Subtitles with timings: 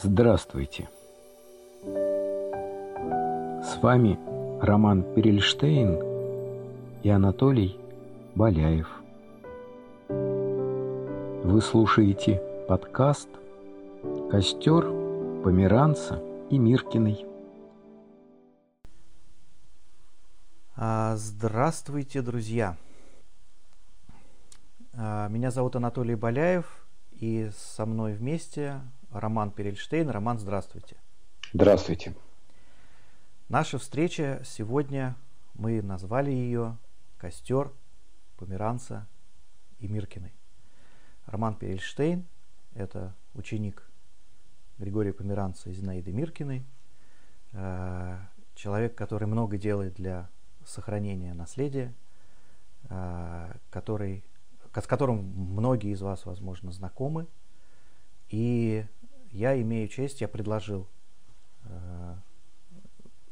[0.00, 0.88] Здравствуйте!
[1.82, 4.16] С вами
[4.62, 5.98] Роман Перельштейн
[7.02, 7.76] и Анатолий
[8.36, 8.88] Боляев.
[10.08, 13.28] Вы слушаете подкаст
[14.30, 14.84] «Костер
[15.42, 17.26] Померанца и Миркиной».
[20.76, 22.76] А, здравствуйте, друзья!
[24.94, 28.80] А, меня зовут Анатолий Боляев, и со мной вместе
[29.10, 30.10] Роман Перельштейн.
[30.10, 30.96] Роман, здравствуйте.
[31.52, 32.14] Здравствуйте.
[33.48, 35.16] Наша встреча сегодня,
[35.54, 36.76] мы назвали ее
[37.16, 37.72] «Костер
[38.36, 39.06] Померанца
[39.78, 40.34] и Миркиной».
[41.24, 42.26] Роман Перельштейн–
[42.74, 43.88] это ученик
[44.78, 46.64] Григория Померанца и Зинаиды Миркиной,
[47.52, 48.18] э,
[48.54, 50.28] человек, который много делает для
[50.66, 51.94] сохранения наследия,
[52.90, 54.22] э, который,
[54.74, 57.26] с которым многие из вас, возможно, знакомы.
[58.28, 58.84] И
[59.32, 60.86] я имею честь, я предложил
[61.64, 62.14] э,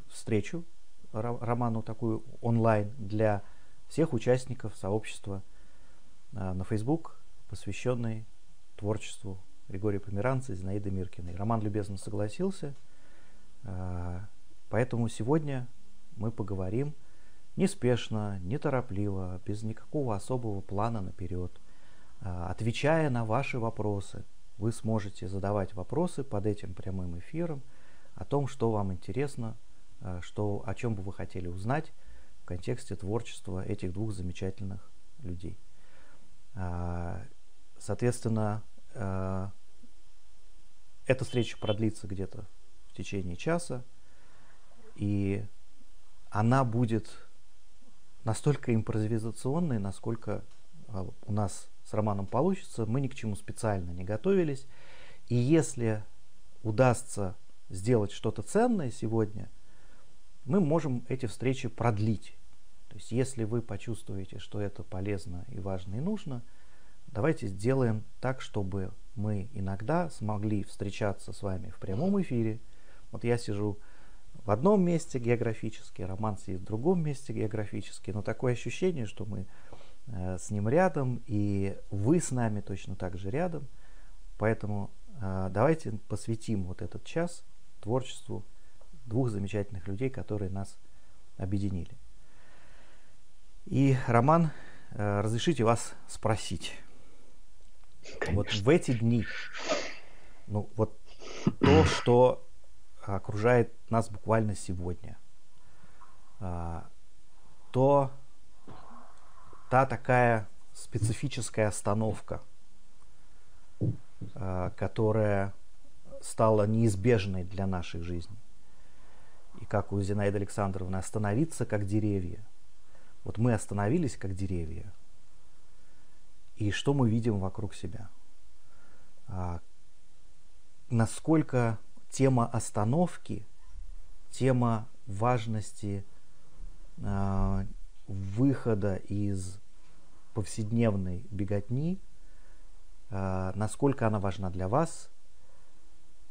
[0.08, 0.64] встречу
[1.12, 3.42] роману такую онлайн для
[3.88, 5.42] всех участников сообщества
[6.32, 8.26] э, на Facebook, посвященной
[8.76, 9.38] творчеству
[9.68, 11.34] Григория Померанца и Зинаиды Миркиной.
[11.36, 12.74] Роман любезно согласился,
[13.62, 14.20] э,
[14.68, 15.66] поэтому сегодня
[16.16, 16.94] мы поговорим
[17.56, 21.52] неспешно, неторопливо, без никакого особого плана наперед,
[22.20, 24.24] э, отвечая на ваши вопросы–
[24.58, 27.62] вы сможете задавать вопросы под этим прямым эфиром
[28.14, 29.56] о том, что вам интересно,
[30.00, 31.92] э, что, о чем бы вы хотели узнать
[32.42, 34.90] в контексте творчества этих двух замечательных
[35.22, 35.58] людей.
[36.54, 37.22] А,
[37.78, 38.62] соответственно,
[38.94, 39.48] э,
[41.06, 42.46] эта встреча продлится где-то
[42.88, 43.84] в течение часа,
[44.94, 45.44] и
[46.30, 47.10] она будет
[48.24, 50.42] настолько импровизационной, насколько
[50.88, 52.84] э, у нас с романом получится.
[52.84, 54.66] Мы ни к чему специально не готовились.
[55.28, 56.02] И если
[56.62, 57.36] удастся
[57.68, 59.48] сделать что-то ценное сегодня,
[60.44, 62.36] мы можем эти встречи продлить.
[62.88, 66.42] То есть если вы почувствуете, что это полезно и важно и нужно,
[67.08, 72.60] давайте сделаем так, чтобы мы иногда смогли встречаться с вами в прямом эфире.
[73.10, 73.78] Вот я сижу
[74.44, 79.46] в одном месте географически, Роман сидит в другом месте географически, но такое ощущение, что мы
[80.08, 83.66] Э, с ним рядом, и вы с нами точно так же рядом.
[84.38, 84.90] Поэтому
[85.20, 87.44] э, давайте посвятим вот этот час
[87.80, 88.44] творчеству
[89.04, 90.78] двух замечательных людей, которые нас
[91.36, 91.96] объединили.
[93.64, 94.50] И, Роман,
[94.92, 96.74] э, разрешите вас спросить.
[98.20, 98.36] Конечно.
[98.36, 99.24] Вот в эти дни,
[100.46, 100.96] ну вот
[101.58, 102.46] то, что
[103.02, 105.18] окружает нас буквально сегодня,
[106.38, 108.12] то,
[109.70, 112.42] та такая специфическая остановка,
[114.34, 115.54] э, которая
[116.22, 118.36] стала неизбежной для нашей жизни.
[119.60, 122.44] И как у Зинаиды Александровны остановиться как деревья.
[123.24, 124.92] Вот мы остановились как деревья.
[126.56, 128.08] И что мы видим вокруг себя?
[129.28, 129.60] А,
[130.90, 131.78] насколько
[132.10, 133.46] тема остановки,
[134.30, 136.04] тема важности
[137.02, 137.66] а,
[138.06, 139.58] выхода из
[140.34, 142.00] повседневной беготни,
[143.10, 145.10] а, насколько она важна для вас,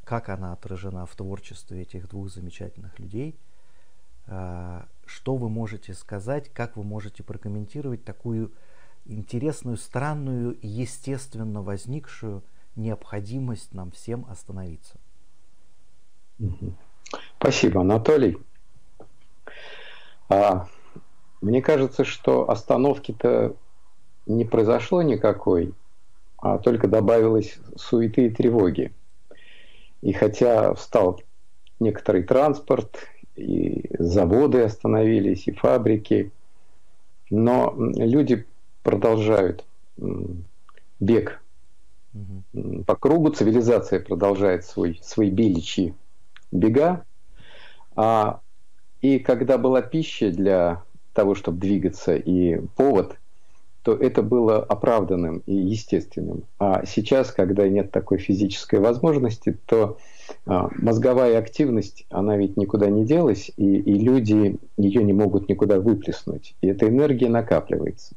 [0.04, 3.36] как она отражена в творчестве этих двух замечательных людей,
[4.28, 8.52] а, что вы можете сказать, как вы можете прокомментировать такую
[9.06, 12.44] интересную, странную естественно возникшую
[12.76, 15.00] необходимость нам всем остановиться.
[17.38, 18.38] Спасибо, Анатолий.
[20.28, 20.68] А,
[21.42, 23.56] мне кажется, что остановки-то
[24.26, 25.74] не произошло никакой,
[26.38, 28.92] а только добавилось суеты и тревоги.
[30.02, 31.22] И хотя встал
[31.80, 36.32] некоторый транспорт, и заводы остановились, и фабрики,
[37.30, 38.46] но люди
[38.84, 39.66] продолжают
[41.00, 41.42] бег
[42.14, 42.84] угу.
[42.84, 45.94] по кругу, цивилизация продолжает свой, свои беличьи
[46.52, 47.04] бега,
[47.96, 48.40] а,
[49.02, 50.85] и когда была пища для
[51.16, 53.18] того, чтобы двигаться, и повод,
[53.82, 56.44] то это было оправданным и естественным.
[56.60, 59.98] А сейчас, когда нет такой физической возможности, то
[60.48, 65.80] а, мозговая активность, она ведь никуда не делась, и, и люди ее не могут никуда
[65.80, 66.56] выплеснуть.
[66.62, 68.16] И эта энергия накапливается.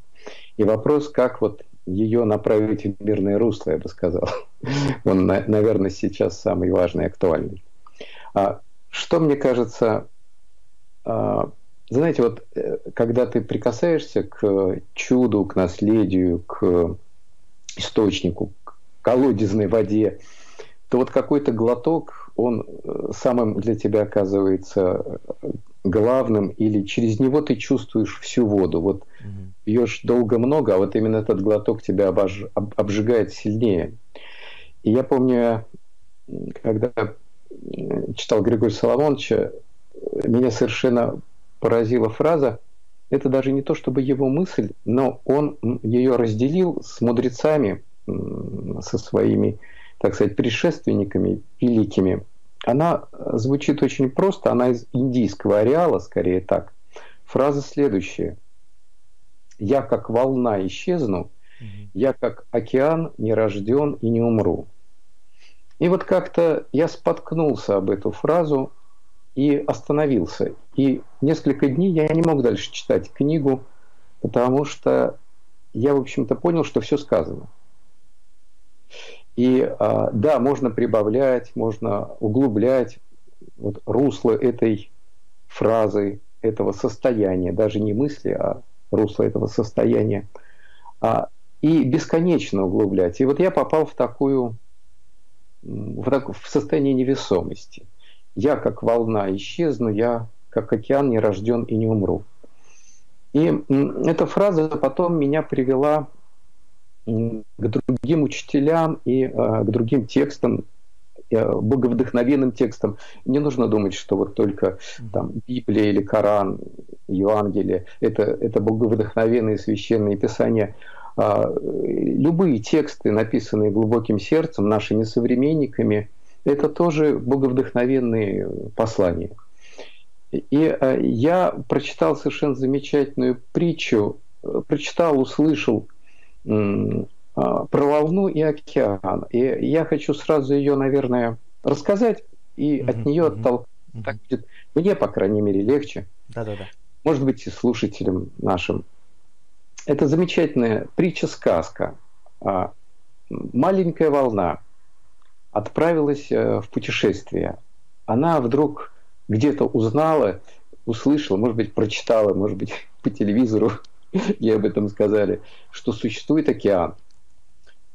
[0.57, 4.29] И вопрос, как вот ее направить в мирное русло, я бы сказал,
[5.05, 7.63] он, наверное, сейчас самый важный актуальный.
[8.35, 10.09] А что, мне кажется,
[11.05, 11.51] а,
[11.91, 16.97] знаете, вот э, когда ты прикасаешься к чуду, к наследию, к
[17.77, 20.19] источнику, к колодезной воде,
[20.89, 25.51] то вот какой-то глоток, он э, самым для тебя оказывается э,
[25.85, 28.81] главным, или через него ты чувствуешь всю воду.
[28.81, 29.53] Вот угу.
[29.65, 32.45] пьешь долго много, а вот именно этот глоток тебя обож...
[32.55, 33.95] обжигает сильнее.
[34.83, 35.65] И я помню,
[36.63, 36.93] когда
[38.15, 39.53] читал Григория Соломоновича,
[40.25, 41.21] меня совершенно
[41.61, 42.61] поразила фраза,
[43.11, 49.59] это даже не то чтобы его мысль, но он ее разделил с мудрецами, со своими,
[49.99, 52.25] так сказать, предшественниками великими.
[52.65, 56.75] Она звучит очень просто, она из индийского ареала, скорее так.
[57.25, 58.37] Фраза следующая.
[59.59, 61.31] «Я как волна исчезну,
[61.93, 64.69] я как океан не рожден и не умру».
[65.79, 68.73] И вот как-то я споткнулся об эту фразу
[69.35, 70.55] и остановился.
[70.79, 73.65] И несколько дней я не мог дальше читать книгу,
[74.21, 75.19] потому что
[75.73, 77.49] я, в общем-то, понял, что все сказано.
[79.35, 83.01] И а, да, можно прибавлять, можно углублять
[83.57, 84.89] вот русло этой
[85.49, 90.29] фразы, этого состояния, даже не мысли, а русло этого состояния,
[91.01, 91.29] а,
[91.61, 93.21] и бесконечно углублять.
[93.21, 94.57] И вот я попал в такую
[95.63, 97.85] в, так, состояние невесомости.
[98.37, 102.25] Я как волна исчезну, я как океан не рожден и не умру.
[103.33, 103.63] И
[104.05, 106.09] эта фраза потом меня привела
[107.07, 110.65] к другим учителям и э, к другим текстам,
[111.31, 112.99] э, боговдохновенным текстам.
[113.25, 114.79] Не нужно думать, что вот только
[115.13, 116.59] там, Библия или Коран,
[117.09, 120.75] Евангелие это, это боговдохновенные священные писания.
[121.17, 126.11] А, любые тексты, написанные глубоким сердцем нашими современниками,
[126.45, 129.31] это тоже боговдохновенные послания.
[130.33, 134.21] И э, я прочитал совершенно замечательную притчу,
[134.67, 135.89] прочитал, услышал
[136.47, 139.27] а, про волну и океан.
[139.31, 142.25] И я хочу сразу ее, наверное, рассказать
[142.57, 142.91] и mm-hmm.
[142.91, 143.69] от нее оттолкнуть.
[143.95, 144.03] Mm-hmm.
[144.03, 146.07] Так будет мне, по крайней мере, легче.
[146.29, 146.67] Да-да-да.
[147.05, 148.85] Может быть, и слушателям нашим.
[149.87, 151.97] Это замечательная притча-сказка.
[152.41, 152.73] А,
[153.31, 154.59] маленькая волна
[155.53, 157.59] отправилась э, в путешествие.
[158.07, 158.93] Она вдруг
[159.29, 160.41] где-то узнала,
[160.87, 162.73] услышала, может быть, прочитала, может быть,
[163.03, 163.73] по телевизору
[164.39, 165.41] ей об этом сказали,
[165.71, 166.95] что существует океан.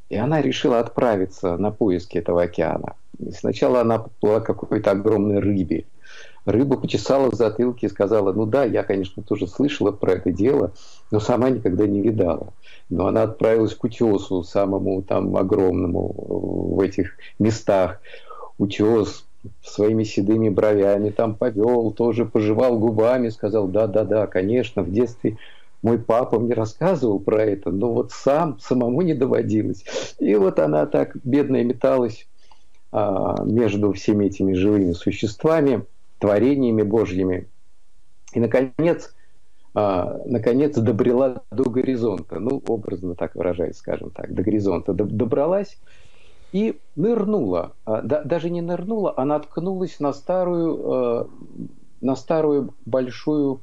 [0.09, 2.95] И она решила отправиться на поиски этого океана.
[3.19, 5.85] И сначала она подплыла к какой-то огромной рыбе.
[6.45, 10.73] Рыба почесала в затылке и сказала, ну да, я, конечно, тоже слышала про это дело,
[11.09, 12.53] но сама никогда не видала.
[12.89, 16.13] Но она отправилась к утесу, самому там огромному
[16.75, 18.01] в этих местах.
[18.57, 19.25] Утес
[19.63, 25.37] своими седыми бровями там повел, тоже пожевал губами, сказал, да-да-да, конечно, в детстве
[25.81, 29.83] мой папа мне рассказывал про это, но вот сам, самому не доводилось.
[30.17, 32.25] И вот она так бедная металась
[32.91, 35.85] а, между всеми этими живыми существами,
[36.19, 37.49] творениями Божьими.
[38.33, 39.13] И, наконец,
[39.73, 45.77] а, наконец добрела до горизонта, ну, образно так выражаясь, скажем так, до горизонта добралась
[46.53, 47.73] и нырнула.
[47.83, 51.29] А, да, даже не нырнула, а наткнулась на старую, а,
[51.99, 53.59] на старую большую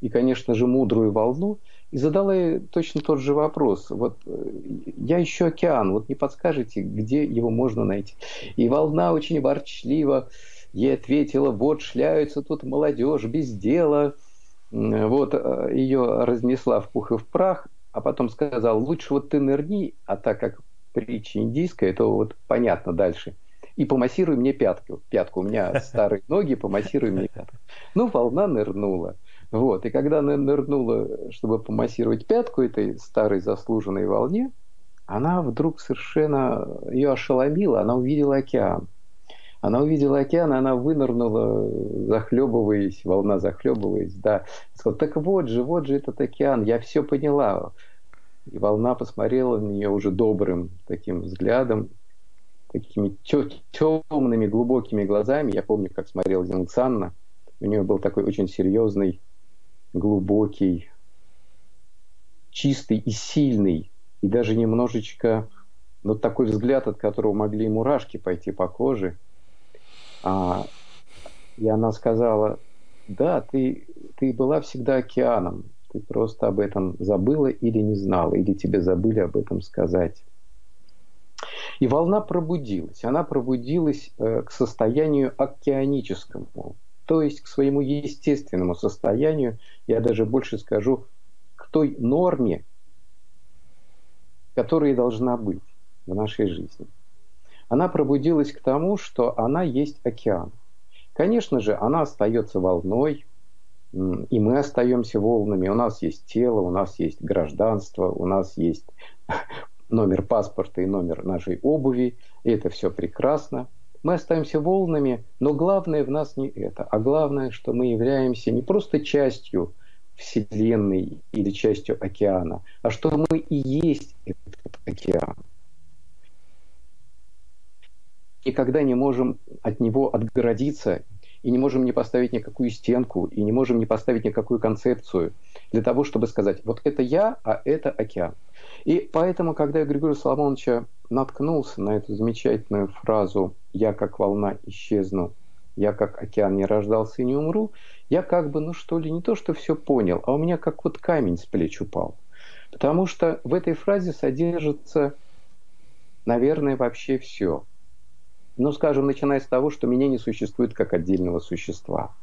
[0.00, 1.58] и, конечно же, мудрую волну,
[1.90, 3.90] и задала ей точно тот же вопрос.
[3.90, 4.50] Вот э,
[4.96, 8.14] я ищу океан, вот не подскажете, где его можно найти?
[8.56, 10.28] И волна очень ворчливо
[10.72, 14.14] ей ответила, вот шляются тут молодежь без дела.
[14.70, 19.40] Вот э, ее разнесла в пух и в прах, а потом сказал, лучше вот ты
[19.40, 20.60] нырни, а так как
[20.92, 23.34] притча индийская, то вот понятно дальше.
[23.76, 25.00] И помассируй мне пятку.
[25.08, 27.56] Пятку у меня старые ноги, помассируй мне пятку.
[27.94, 29.16] Ну, волна нырнула.
[29.50, 29.86] Вот.
[29.86, 34.52] И когда она нырнула, чтобы помассировать пятку этой старой заслуженной волне,
[35.06, 38.86] она вдруг совершенно ее ошеломила, она увидела океан.
[39.60, 41.68] Она увидела океан, она вынырнула,
[42.06, 44.44] захлебываясь, волна захлебываясь, да.
[44.72, 47.72] Сказала, так вот же, вот же этот океан, я все поняла.
[48.52, 51.90] И волна посмотрела на нее уже добрым таким взглядом,
[52.72, 55.52] такими темными, глубокими глазами.
[55.52, 57.14] Я помню, как смотрела Зингсанна.
[57.60, 59.20] У нее был такой очень серьезный
[59.92, 60.90] глубокий,
[62.50, 63.90] чистый и сильный,
[64.20, 65.48] и даже немножечко
[66.02, 69.18] вот такой взгляд, от которого могли мурашки пойти по коже.
[70.22, 70.66] А,
[71.56, 72.58] и она сказала,
[73.06, 78.54] да, ты, ты была всегда океаном, ты просто об этом забыла или не знала, или
[78.54, 80.24] тебе забыли об этом сказать.
[81.80, 83.04] И волна пробудилась.
[83.04, 90.58] Она пробудилась э, к состоянию океаническому, то есть к своему естественному состоянию, я даже больше
[90.58, 91.06] скажу,
[91.56, 92.64] к той норме,
[94.54, 95.62] которая должна быть
[96.06, 96.86] в нашей жизни.
[97.68, 100.52] она пробудилась к тому, что она есть океан.
[101.12, 103.26] Конечно же, она остается волной,
[103.92, 105.68] и мы остаемся волнами.
[105.68, 108.86] У нас есть тело, у нас есть гражданство, у нас есть
[109.88, 112.16] номер паспорта и номер нашей обуви.
[112.44, 113.68] И это все прекрасно.
[114.02, 118.62] Мы остаемся волнами, но главное в нас не это, а главное, что мы являемся не
[118.62, 119.74] просто частью
[120.14, 125.36] Вселенной или частью океана, а что мы и есть этот океан.
[128.46, 131.02] Никогда не можем от него отгородиться
[131.42, 135.32] и не можем не поставить никакую стенку, и не можем не поставить никакую концепцию
[135.72, 138.34] для того, чтобы сказать, вот это я, а это океан.
[138.84, 145.32] И поэтому, когда я Григория Соломоновича наткнулся на эту замечательную фразу «я как волна исчезну,
[145.76, 147.72] я как океан не рождался и не умру»,
[148.08, 150.84] я как бы, ну что ли, не то, что все понял, а у меня как
[150.84, 152.16] вот камень с плеч упал.
[152.70, 155.14] Потому что в этой фразе содержится,
[156.24, 157.64] наверное, вообще все.
[158.60, 162.14] Ну, скажем, начиная с того, что меня не существует как отдельного существа.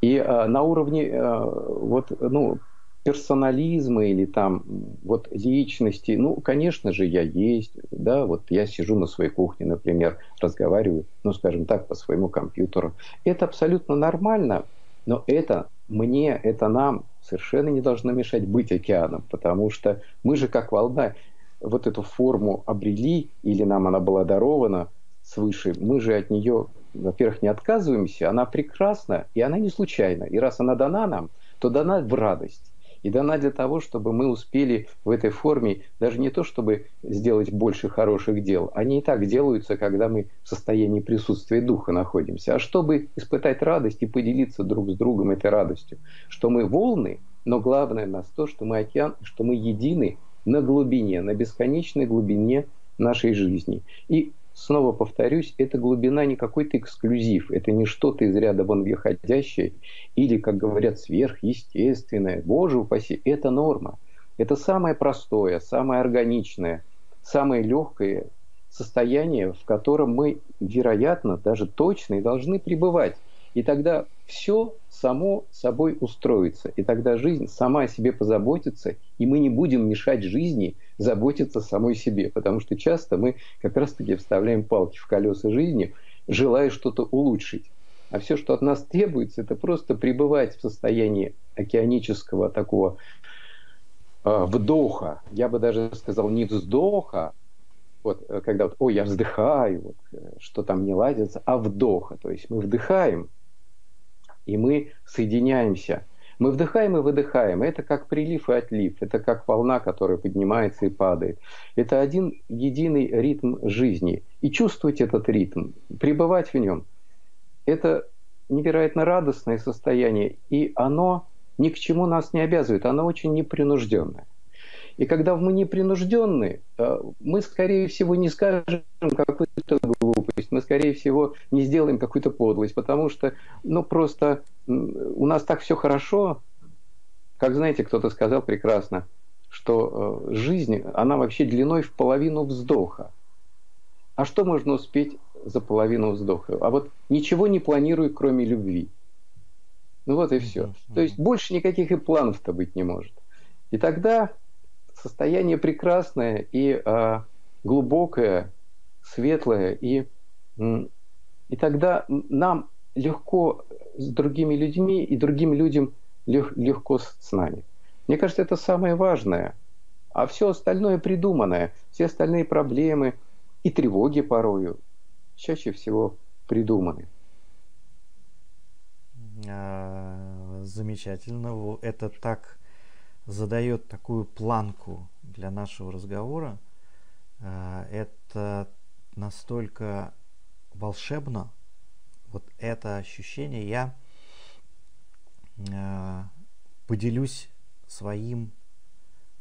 [0.00, 2.58] И э, на уровне э, вот, ну,
[3.02, 4.64] персонализма или там
[5.02, 10.18] вот личности, ну, конечно же, я есть, да, вот я сижу на своей кухне, например,
[10.40, 12.94] разговариваю, ну, скажем так, по своему компьютеру.
[13.24, 14.64] Это абсолютно нормально,
[15.04, 20.48] но это мне, это нам совершенно не должно мешать быть океаном, потому что мы же
[20.48, 21.14] как волна
[21.60, 24.88] вот эту форму обрели, или нам она была дарована
[25.28, 30.24] свыше, мы же от нее, во-первых, не отказываемся, она прекрасна, и она не случайна.
[30.24, 34.28] И раз она дана нам, то дана в радость и дана для того, чтобы мы
[34.28, 39.26] успели в этой форме даже не то, чтобы сделать больше хороших дел, они и так
[39.26, 44.90] делаются, когда мы в состоянии присутствия духа находимся, а чтобы испытать радость и поделиться друг
[44.90, 49.44] с другом этой радостью, что мы волны, но главное нас то, что мы океан, что
[49.44, 52.66] мы едины на глубине, на бесконечной глубине
[52.98, 53.82] нашей жизни.
[54.08, 59.72] И снова повторюсь, эта глубина не какой-то эксклюзив, это не что-то из ряда вон выходящее
[60.16, 62.42] или, как говорят, сверхъестественное.
[62.42, 63.98] Боже упаси, это норма.
[64.36, 66.84] Это самое простое, самое органичное,
[67.22, 68.26] самое легкое
[68.68, 73.16] состояние, в котором мы, вероятно, даже точно и должны пребывать.
[73.54, 76.68] И тогда все само собой устроится.
[76.76, 81.94] И тогда жизнь сама о себе позаботится, и мы не будем мешать жизни заботиться самой
[81.94, 82.30] себе.
[82.30, 85.94] Потому что часто мы как раз-таки вставляем палки в колеса жизни,
[86.26, 87.70] желая что-то улучшить.
[88.10, 92.96] А все, что от нас требуется, это просто пребывать в состоянии океанического такого
[94.24, 95.20] э, вдоха.
[95.30, 97.32] Я бы даже сказал не вздоха,
[98.02, 102.16] вот, э, когда вот, ой, я вздыхаю, вот, э, что там не ладится, а вдоха.
[102.16, 103.28] То есть мы вдыхаем,
[104.46, 106.06] и мы соединяемся.
[106.38, 107.62] Мы вдыхаем и выдыхаем.
[107.62, 108.96] Это как прилив и отлив.
[109.00, 111.40] Это как волна, которая поднимается и падает.
[111.74, 114.24] Это один единый ритм жизни.
[114.40, 116.86] И чувствовать этот ритм, пребывать в нем,
[117.66, 118.08] это
[118.48, 120.38] невероятно радостное состояние.
[120.48, 121.28] И оно
[121.58, 122.86] ни к чему нас не обязывает.
[122.86, 124.27] Оно очень непринужденное.
[124.98, 131.34] И когда мы непринужденны, э, мы, скорее всего, не скажем какую-то глупость, мы, скорее всего,
[131.52, 136.42] не сделаем какую-то подлость, потому что, ну, просто у нас так все хорошо,
[137.36, 139.06] как, знаете, кто-то сказал прекрасно,
[139.48, 143.12] что э, жизнь, она вообще длиной в половину вздоха.
[144.16, 146.58] А что можно успеть за половину вздоха?
[146.60, 148.88] А вот ничего не планирую, кроме любви.
[150.06, 150.72] Ну вот и все.
[150.92, 153.12] То есть больше никаких и планов-то быть не может.
[153.70, 154.32] И тогда
[155.02, 157.20] состояние прекрасное и э,
[157.64, 158.52] глубокое,
[159.02, 160.06] светлое, и,
[160.56, 163.64] и тогда нам легко
[163.96, 165.94] с другими людьми и другим людям
[166.26, 167.64] лег, легко с, с нами.
[168.06, 169.54] Мне кажется, это самое важное.
[170.10, 173.14] А все остальное придуманное, все остальные проблемы
[173.62, 174.78] и тревоги порою
[175.36, 177.06] чаще всего придуманы.
[179.48, 181.78] А, замечательно.
[181.82, 182.58] Это так
[183.28, 186.58] задает такую планку для нашего разговора.
[187.40, 188.68] А, это
[189.16, 190.14] настолько
[190.72, 191.52] волшебно,
[192.28, 193.94] вот это ощущение я
[195.72, 196.30] а,
[196.86, 197.50] поделюсь
[197.86, 198.50] своим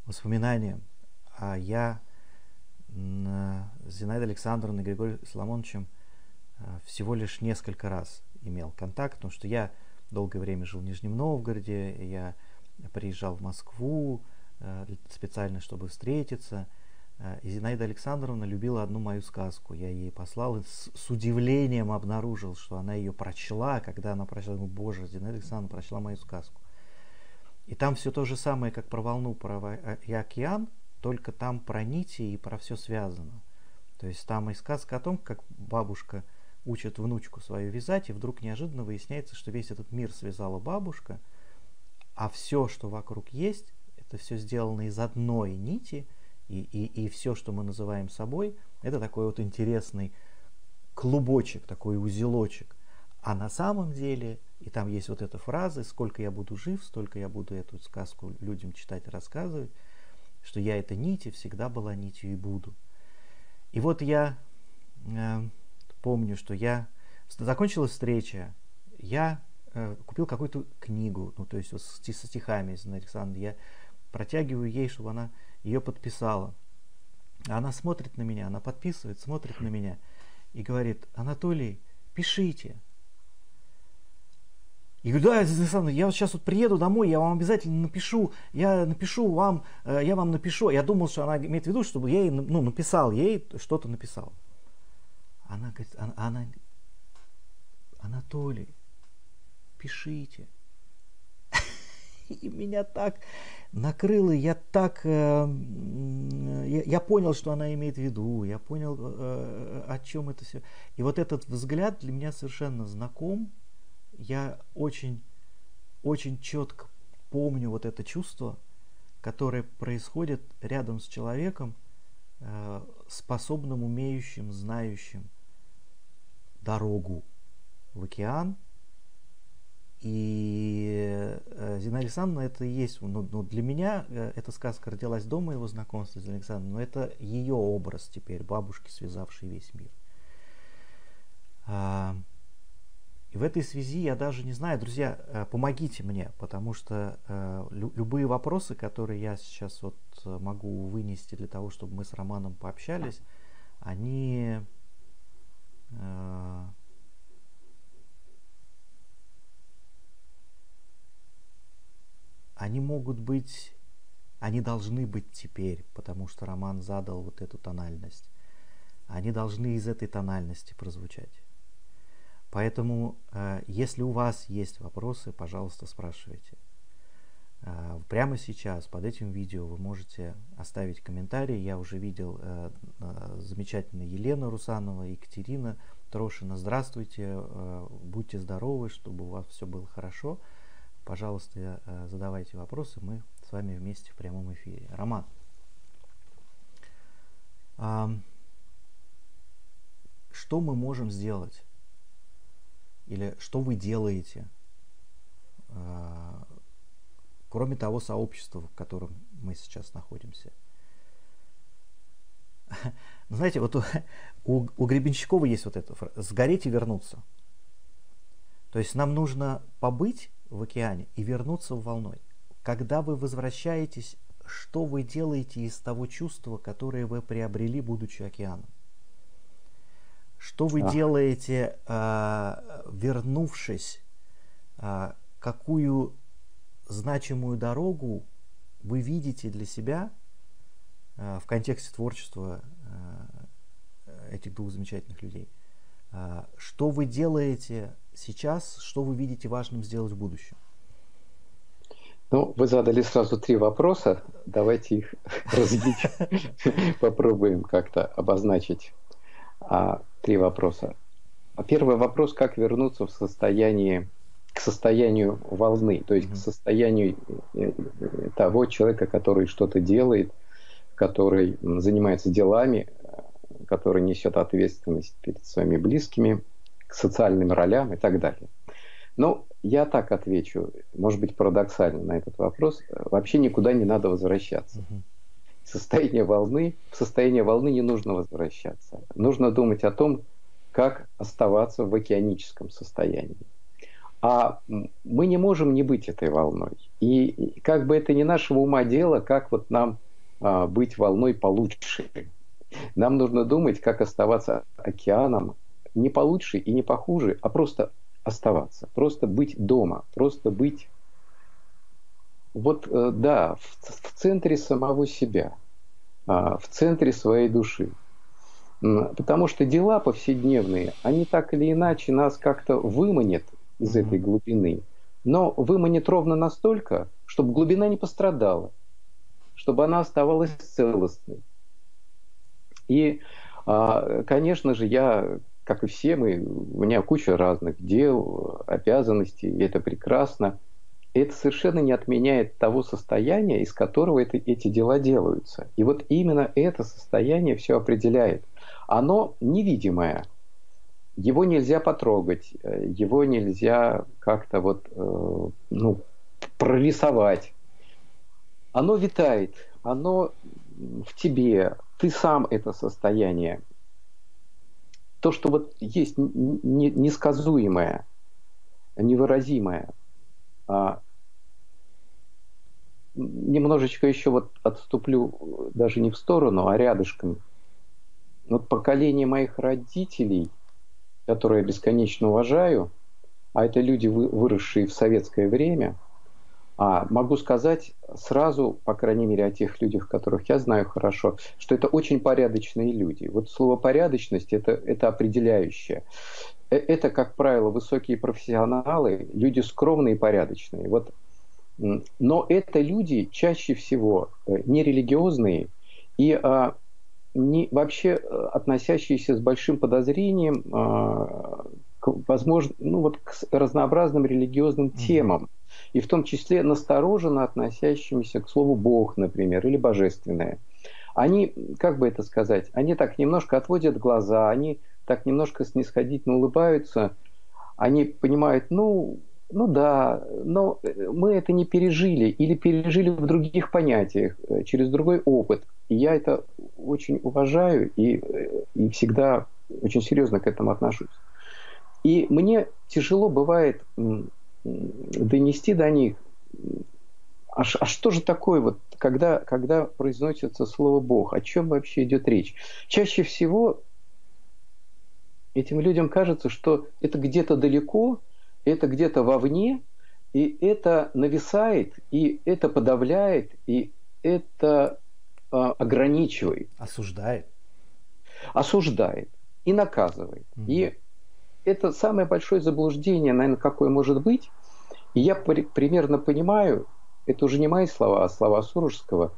[0.06, 0.84] воспоминанием.
[1.38, 2.01] А я
[2.89, 5.88] с Зинаидой Александровной и Григорием Соломоновичем
[6.84, 9.72] всего лишь несколько раз имел контакт, потому что я
[10.10, 12.36] долгое время жил в Нижнем Новгороде, я
[12.93, 14.24] приезжал в Москву
[14.60, 16.67] э, специально, чтобы встретиться.
[17.19, 19.74] Э, и Зинаида Александровна любила одну мою сказку.
[19.74, 23.79] Я ей послал и с, удивлением обнаружил, что она ее прочла.
[23.79, 26.62] Когда она прочла, думаю, боже, Зинаида Александровна прочла мою сказку.
[27.65, 30.69] И там все то же самое, как про волну про и океан,
[31.01, 33.43] только там про нити и про все связано.
[33.98, 36.24] То есть там и сказка о том, как бабушка
[36.65, 41.19] учит внучку свою вязать, и вдруг неожиданно выясняется, что весь этот мир связала бабушка,
[42.17, 46.07] а все, что вокруг есть, это все сделано из одной нити,
[46.47, 50.12] и, и, и все, что мы называем собой, это такой вот интересный
[50.95, 52.75] клубочек, такой узелочек.
[53.21, 57.19] А на самом деле, и там есть вот эта фраза, сколько я буду жив, столько
[57.19, 59.69] я буду эту сказку людям читать и рассказывать,
[60.41, 62.74] что я это нить и всегда была нитью и буду.
[63.71, 64.39] И вот я
[65.05, 65.47] э,
[66.01, 66.88] помню, что я
[67.38, 68.55] закончилась встреча,
[68.97, 69.39] я
[70.05, 73.55] купил какую-то книгу, ну то есть вот со стихами из Александра, я
[74.12, 75.31] протягиваю ей, чтобы она
[75.63, 76.53] ее подписала.
[77.48, 79.98] Она смотрит на меня, она подписывает, смотрит на меня
[80.53, 81.79] и говорит, Анатолий,
[82.13, 82.75] пишите.
[85.03, 88.86] И говорю, да, Александр, я вот сейчас вот приеду домой, я вам обязательно напишу, я
[88.86, 90.69] напишу вам, э, я вам напишу.
[90.69, 94.34] Я думал, что она имеет в виду, чтобы я ей, ну, написал, ей что-то написал.
[95.46, 96.46] Она говорит, она, она,
[98.00, 98.67] Анатолий,
[99.77, 100.48] пишите.
[102.29, 103.19] И меня так
[103.72, 105.48] накрыло, я так, э,
[106.67, 110.62] я, я понял, что она имеет в виду, я понял, э, о чем это все.
[110.98, 113.51] И вот этот взгляд для меня совершенно знаком.
[114.17, 115.22] Я очень,
[116.03, 116.88] очень четко
[117.29, 118.57] помню вот это чувство,
[119.22, 121.75] которое происходит рядом с человеком,
[122.39, 125.29] э, способным, умеющим, знающим
[126.62, 127.24] дорогу
[127.93, 128.57] в океан–
[130.00, 135.25] и э, Зина Александровна это и есть, ну, ну, для меня э, эта сказка родилась
[135.25, 139.89] до моего знакомства с Зиной Александровной, но это ее образ теперь, бабушки, связавшей весь мир.
[141.66, 142.16] А,
[143.32, 147.18] и в этой связи я даже не знаю, друзья, э, помогите мне, потому что
[147.72, 153.20] любые вопросы, которые я сейчас вот могу вынести для того, чтобы мы с Романом пообщались,
[153.80, 154.60] они
[162.58, 163.76] они могут быть,
[164.39, 168.30] они должны быть теперь, потому что роман задал вот эту тональность.
[169.08, 171.41] Они должны из этой тональности прозвучать.
[172.50, 176.58] Поэтому, э, если у вас есть вопросы, пожалуйста, спрашивайте.
[177.62, 181.62] Э, прямо сейчас под этим видео вы можете оставить комментарий.
[181.62, 182.72] Я уже видел э,
[183.38, 185.78] замечательную Елену Русанова, Екатерина
[186.10, 186.58] Трошина.
[186.58, 187.39] Здравствуйте,
[188.02, 190.39] будьте здоровы, чтобы у вас все было хорошо.
[191.08, 194.89] Пожалуйста, э, задавайте вопросы, мы с вами вместе в прямом эфире.
[194.89, 195.26] Роман.
[200.32, 201.63] Что мы можем сделать?
[203.06, 204.50] Или что вы делаете,
[205.70, 206.46] а,
[207.48, 210.52] кроме того сообщества, в котором мы сейчас находимся?
[213.30, 213.84] Знаете, вот у,
[214.43, 217.24] у, у Гребенщикова есть вот это «сгореть и вернуться».
[218.72, 222.17] То есть нам нужно побыть в океане и вернуться в волной.
[222.63, 228.65] Когда вы возвращаетесь, что вы делаете из того чувства, которое вы приобрели, будучи океаном?
[230.38, 230.91] Что вы а.
[230.91, 234.01] делаете, э, вернувшись,
[234.77, 236.15] э, какую
[236.88, 238.25] значимую дорогу
[238.83, 240.12] вы видите для себя
[241.17, 242.62] э, в контексте творчества
[244.05, 245.49] э, этих двух замечательных людей?
[246.12, 250.58] Э, что вы делаете сейчас, что вы видите важным сделать в будущем?
[252.30, 254.21] Ну, вы задали сразу три вопроса.
[254.45, 255.15] Давайте их
[255.53, 255.95] разбить.
[256.99, 258.93] Попробуем как-то обозначить
[259.62, 260.95] а, три вопроса.
[261.67, 264.10] Первый вопрос, как вернуться в состояние,
[264.53, 267.15] к состоянию волны, то есть к состоянию
[267.56, 267.71] э,
[268.36, 270.32] того человека, который что-то делает,
[270.95, 272.88] который занимается делами,
[273.67, 276.43] который несет ответственность перед своими близкими,
[276.88, 278.50] к социальным ролям и так далее.
[279.17, 282.82] Ну, я так отвечу, может быть, парадоксально на этот вопрос.
[282.89, 284.84] Вообще никуда не надо возвращаться.
[285.63, 289.02] Состояние волны, в состояние волны не нужно возвращаться.
[289.15, 290.21] Нужно думать о том,
[290.71, 293.36] как оставаться в океаническом состоянии.
[294.21, 294.60] А
[295.04, 296.78] мы не можем не быть этой волной.
[297.00, 299.97] И как бы это ни нашего ума дело, как вот нам
[300.39, 302.10] а, быть волной получше.
[302.95, 305.56] Нам нужно думать, как оставаться океаном
[305.97, 310.89] не получше и не похуже, а просто оставаться, просто быть дома, просто быть
[312.53, 315.57] вот, э, да, в, в центре самого себя,
[316.27, 317.91] а, в центре своей души.
[318.79, 323.43] Потому что дела повседневные, они так или иначе нас как-то выманят
[323.79, 324.83] из этой глубины,
[325.23, 328.71] но выманят ровно настолько, чтобы глубина не пострадала,
[329.55, 331.43] чтобы она оставалась целостной.
[332.88, 333.21] И
[333.65, 339.62] А, конечно же, я, как и все мы, у меня куча разных дел, обязанностей, и
[339.62, 340.60] это прекрасно.
[341.13, 345.69] Это совершенно не отменяет того состояния, из которого это, эти дела делаются.
[345.75, 348.45] И вот именно это состояние все определяет.
[348.88, 350.23] Оно невидимое,
[351.17, 355.99] его нельзя потрогать, его нельзя как-то вот, э, ну,
[356.58, 357.53] прорисовать.
[358.71, 359.53] Оно витает,
[359.84, 360.32] оно
[360.77, 363.60] в тебе, ты сам это состояние.
[365.19, 368.08] То, что вот есть несказуемое,
[368.95, 369.93] невыразимое.
[370.67, 371.01] А
[373.15, 377.41] немножечко еще вот отступлю даже не в сторону, а рядышком.
[378.47, 380.49] Вот поколение моих родителей,
[381.25, 382.91] которые я бесконечно уважаю,
[383.53, 385.95] а это люди, выросшие в советское время–
[386.78, 391.74] а могу сказать сразу, по крайней мере, о тех людях, которых я знаю хорошо, что
[391.74, 393.28] это очень порядочные люди.
[393.28, 396.04] Вот слово порядочность это, это определяющее.
[396.70, 400.88] Э, это, как правило, высокие профессионалы, люди скромные и порядочные.
[400.88, 401.12] Вот.
[401.78, 405.70] Но это люди чаще всего э, нерелигиозные
[406.18, 406.76] и а,
[407.36, 411.66] не, вообще э, относящиеся с большим подозрением а,
[412.00, 415.50] к, возможно, ну, вот к разнообразным религиозным темам
[415.97, 420.60] и в том числе настороженно относящимися к слову Бог, например, или божественное.
[421.15, 427.15] Они, как бы это сказать, они так немножко отводят глаза, они так немножко снисходительно улыбаются,
[427.77, 429.17] они понимают, ну,
[429.51, 430.79] ну да, но
[431.12, 435.63] мы это не пережили или пережили в других понятиях, э, через другой опыт.
[435.89, 436.43] И я это
[436.77, 439.47] очень уважаю и, э, и всегда
[439.81, 441.10] очень серьезно к этому отношусь.
[442.03, 443.83] И мне тяжело бывает
[444.67, 446.17] донести до них,
[447.49, 452.27] а, а что же такое, вот, когда, когда произносится слово Бог, о чем вообще идет
[452.27, 452.56] речь?
[452.88, 453.82] Чаще всего
[455.56, 458.21] этим людям кажется, что это где-то далеко,
[458.63, 459.82] это где-то вовне,
[460.34, 464.99] и это нависает, и это подавляет, и это
[465.51, 466.69] а, ограничивает.
[466.77, 467.47] Осуждает.
[468.53, 469.30] Осуждает
[469.65, 470.45] и наказывает.
[470.56, 470.65] Угу.
[470.67, 470.93] И
[471.65, 474.51] это самое большое заблуждение, наверное, какое может быть,
[475.17, 476.86] и я при, примерно понимаю,
[477.25, 479.34] это уже не мои слова, а слова Сурожского,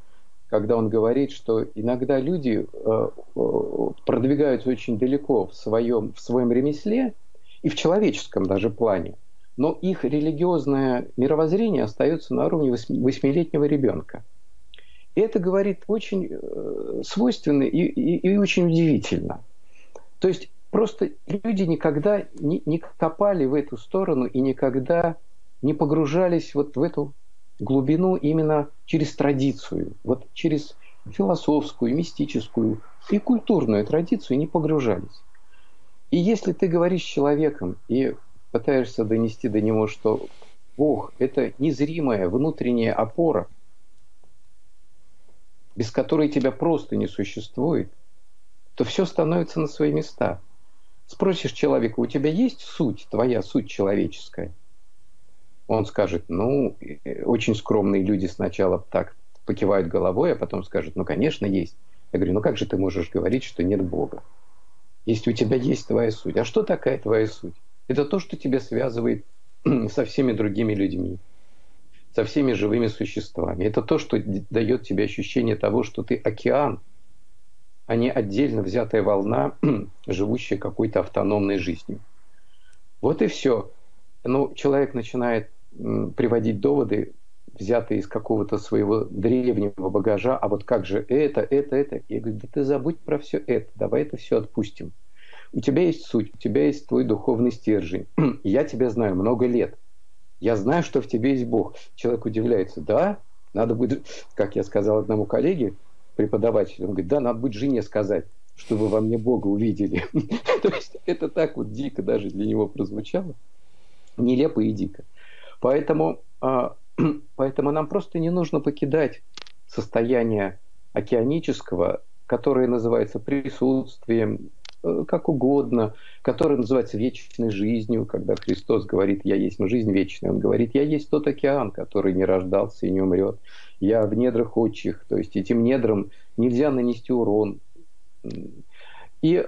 [0.50, 6.52] когда он говорит, что иногда люди э, э, продвигаются очень далеко в своем, в своем
[6.52, 7.14] ремесле
[7.62, 9.16] и в человеческом даже плане,
[9.56, 14.26] но их религиозное мировоззрение остается на уровне восьмилетнего ребенка.
[15.16, 19.46] И это говорит очень э, свойственно и, и, и очень удивительно.
[20.20, 25.16] То есть просто люди никогда не, не копали в эту сторону и никогда
[25.62, 27.14] не погружались вот в эту
[27.60, 30.78] глубину именно через традицию, вот через
[31.10, 35.24] философскую, мистическую и культурную традицию не погружались.
[36.12, 38.16] И если ты говоришь с человеком и
[38.52, 40.28] пытаешься донести до него, что
[40.78, 43.48] Бог– это незримая внутренняя опора,
[45.76, 47.92] без которой тебя просто не существует,
[48.76, 50.42] то все становится на свои места.
[51.06, 54.54] Спросишь человека, у тебя есть суть, твоя суть человеческая?
[55.70, 56.78] Он скажет, ну,
[57.26, 61.78] очень скромные люди сначала так покивают головой, а потом скажут, ну, конечно, есть.
[62.12, 64.24] Я говорю, ну как же ты можешь говорить, что нет Бога?
[65.06, 66.38] Если у тебя есть твоя суть.
[66.38, 67.54] А что такая твоя суть?
[67.88, 69.26] Это то, что тебя связывает
[69.90, 71.20] со всеми другими людьми,
[72.16, 73.66] со всеми живыми существами.
[73.66, 74.18] Это то, что
[74.50, 76.82] дает тебе ощущение того, что ты океан,
[77.86, 79.56] а не отдельно взятая волна,
[80.08, 82.00] живущая какой-то автономной жизнью.
[83.02, 83.72] Вот и все.
[84.24, 85.52] Ну, человек начинает
[86.16, 87.14] приводить доводы,
[87.58, 92.02] взятые из какого-то своего древнего багажа, а вот как же это, это, это.
[92.08, 94.92] Я говорю, да ты забудь про все это, давай это все отпустим.
[95.52, 98.06] У тебя есть суть, у тебя есть твой духовный стержень.
[98.44, 99.80] Я тебя знаю много лет.
[100.40, 101.76] Я знаю, что в тебе есть Бог.
[101.96, 103.20] Человек удивляется, да,
[103.54, 105.74] надо будет, как я сказал одному коллеге,
[106.16, 110.06] преподавателю, он говорит, да, надо будет жене сказать, чтобы во мне Бога увидели.
[110.62, 113.34] То есть это так вот дико даже для него прозвучало,
[114.18, 115.04] нелепо и дико.
[115.60, 116.76] Поэтому, а,
[117.36, 119.22] поэтому нам просто не нужно покидать
[119.68, 120.60] состояние
[120.94, 124.50] океанического, которое называется присутствием,
[124.84, 130.40] э, как угодно, которое называется вечной жизнью, когда Христос говорит «Я есть жизнь вечная», Он
[130.40, 133.40] говорит «Я есть тот океан, который не рождался и не умрет,
[133.80, 137.60] я в недрах отчих», то есть этим недрам нельзя нанести урон.
[139.22, 139.46] И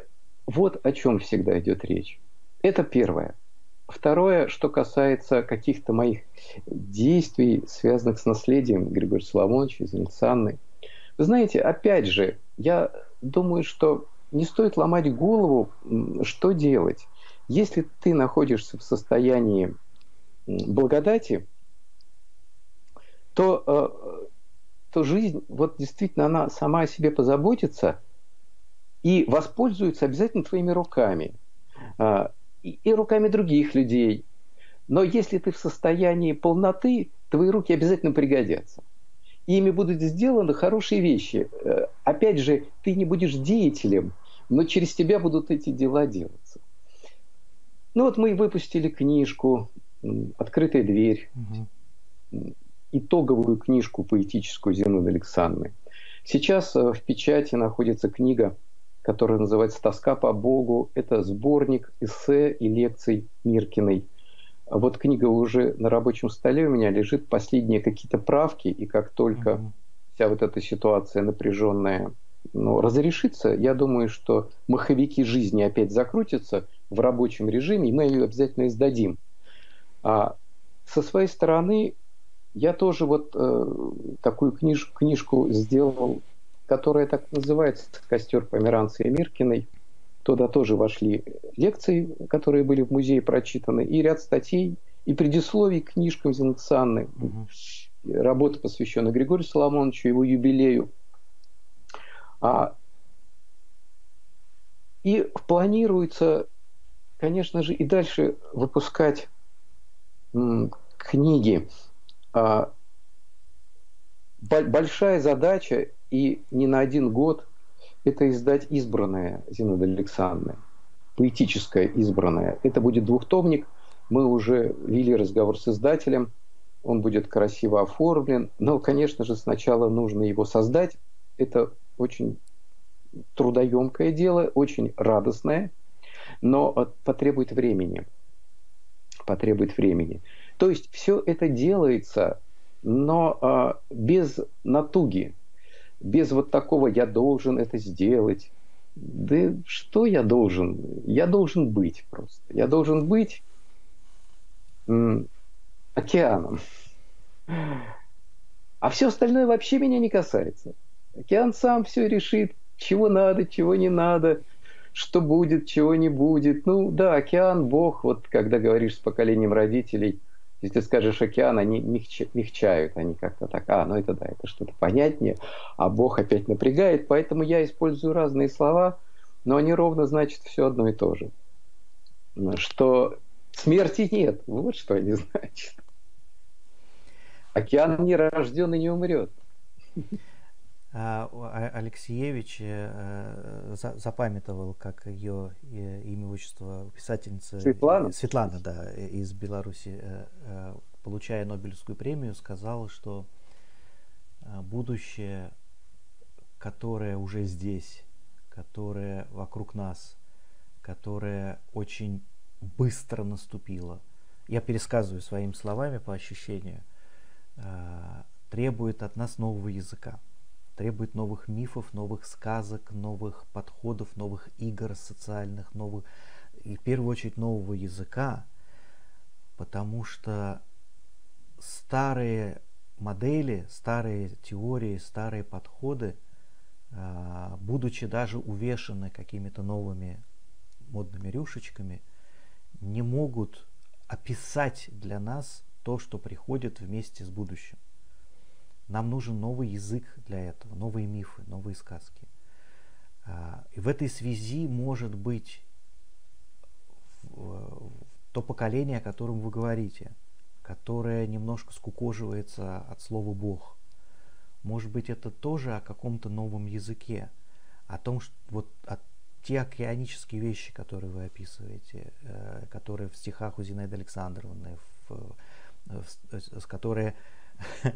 [0.47, 2.19] вот о чем всегда идет речь.
[2.61, 3.35] Это первое.
[3.91, 6.21] Второе, что касается каких-то моих
[6.65, 10.59] действий, связанных с наследием Григория Соломоновича, с Анной.
[11.17, 15.71] Вы знаете, опять же, я думаю, что не стоит ломать голову,
[16.23, 17.07] что делать.
[17.47, 19.75] Если ты находишься в состоянии
[20.47, 21.47] благодати,
[23.33, 24.25] то, э,
[24.91, 28.01] то жизнь, вот действительно, она сама о себе позаботится
[29.03, 31.35] и воспользуется обязательно твоими руками.
[32.63, 34.25] И, и руками других людей.
[34.87, 38.83] Но если ты в состоянии полноты, твои руки обязательно пригодятся.
[39.47, 41.49] И ими будут сделаны хорошие вещи.
[41.63, 44.13] Э, опять же, ты не будешь деятелем,
[44.49, 46.59] но через тебя будут эти дела делаться.
[47.93, 49.69] Ну вот мы выпустили книжку
[50.37, 52.53] «Открытая дверь», угу.
[52.91, 55.73] итоговую книжку поэтическую Зинаиды Александры.
[56.23, 58.55] Сейчас э, в печати находится книга,
[59.01, 60.91] которая называется «Тоска по Богу».
[60.93, 64.05] Это сборник эссе и лекций Миркиной.
[64.69, 69.55] Вот книга уже на рабочем столе у меня лежит, последние какие-то правки, и как только
[69.55, 69.71] угу.
[70.13, 72.11] вся вот эта ситуация напряженная
[72.53, 78.25] ну, разрешится, я думаю, что маховики жизни опять закрутятся– в рабочем режиме, и мы ее
[78.25, 79.17] обязательно издадим.
[80.03, 80.35] А
[80.85, 81.95] со своей стороны
[82.53, 83.65] я тоже вот э,
[84.21, 86.21] такую книж, книжку сделал,
[86.71, 89.67] которая так называется «Костер Померанца и Миркиной».
[90.23, 91.25] Туда тоже вошли
[91.57, 97.09] лекции, которые были в музее прочитаны, и ряд статей, и предисловий к книжкам Зенксанны.
[97.19, 97.47] Угу.
[98.13, 100.93] Работа, посвященная Григорию Соломоновичу, его юбилею.
[102.39, 102.77] А,
[105.03, 106.47] и планируется
[107.17, 109.27] конечно же, и дальше выпускать
[110.97, 111.67] книги.
[112.31, 112.71] А,
[114.39, 117.47] большая задача, и не на один год,
[118.03, 120.57] это издать избранное Зинаида Александровна,
[121.15, 122.59] поэтическое избранное.
[122.63, 123.65] Это будет двухтомник.
[124.09, 126.31] Мы уже вели разговор с издателем.
[126.83, 128.49] Он будет красиво оформлен.
[128.59, 130.97] Но, конечно же, сначала нужно его создать.
[131.37, 132.37] Это очень
[133.35, 135.71] трудоемкое дело, очень радостное–
[136.41, 138.05] но потребует времени.
[139.25, 140.21] Потребует времени.
[140.57, 142.39] То есть все это делается,
[142.81, 145.35] но а, без натуги,
[146.01, 148.51] без вот такого «я должен это сделать».
[148.95, 150.77] Да что я должен?
[151.05, 152.41] Я должен быть просто.
[152.49, 153.41] Я должен быть
[155.95, 156.59] океаном.
[157.47, 160.73] А все остальное вообще меня не касается.
[161.17, 164.41] Океан сам все решит, чего надо, чего не надо
[164.93, 166.65] что будет, чего не будет.
[166.65, 170.19] Ну да, океан, Бог, вот когда говоришь с поколением родителей,
[170.61, 174.47] если ты скажешь океан, они мягча, мягчают, они как-то так, а, ну это да, это
[174.47, 175.37] что-то понятнее,
[175.77, 178.99] а Бог опять напрягает, поэтому я использую разные слова,
[179.43, 181.31] но они ровно значат все одно и то же.
[182.57, 183.17] Что
[183.53, 185.75] смерти нет, вот что они значат.
[187.53, 189.31] Океан не рожден и не умрет.
[190.93, 199.31] А, а, Алексеевич э, запамятовал, как ее э, имя, отчество писательница Светлана, Светлана да, из
[199.31, 203.25] Беларуси, э, получая Нобелевскую премию, сказала, что
[204.63, 205.51] будущее,
[206.57, 208.03] которое уже здесь,
[208.49, 210.17] которое вокруг нас,
[210.81, 212.21] которое очень
[212.59, 214.01] быстро наступило,
[214.49, 216.83] я пересказываю своими словами по ощущению,
[218.49, 220.19] требует от нас нового языка
[220.75, 226.05] требует новых мифов, новых сказок, новых подходов, новых игр социальных, новых,
[226.63, 228.45] и в первую очередь нового языка,
[229.57, 230.61] потому что
[231.59, 232.61] старые
[232.97, 236.15] модели, старые теории, старые подходы,
[236.91, 240.23] а, будучи даже увешаны какими-то новыми
[240.89, 242.01] модными рюшечками,
[242.79, 243.65] не могут
[244.07, 247.77] описать для нас то, что приходит вместе с будущим.
[248.91, 252.27] Нам нужен новый язык для этого, новые мифы, новые сказки.
[253.25, 255.63] А, и в этой связи может быть
[258.31, 260.11] то поколение, о котором вы говорите,
[260.61, 263.77] которое немножко скукоживается от слова Бог.
[264.63, 267.29] Может быть, это тоже о каком-то новом языке,
[267.87, 268.97] о том, что вот о
[269.43, 274.77] те океанические вещи, которые вы описываете, э, которые в стихах у Зинаиды Александровны,
[275.09, 275.35] в,
[275.85, 276.05] в,
[276.41, 277.15] с которые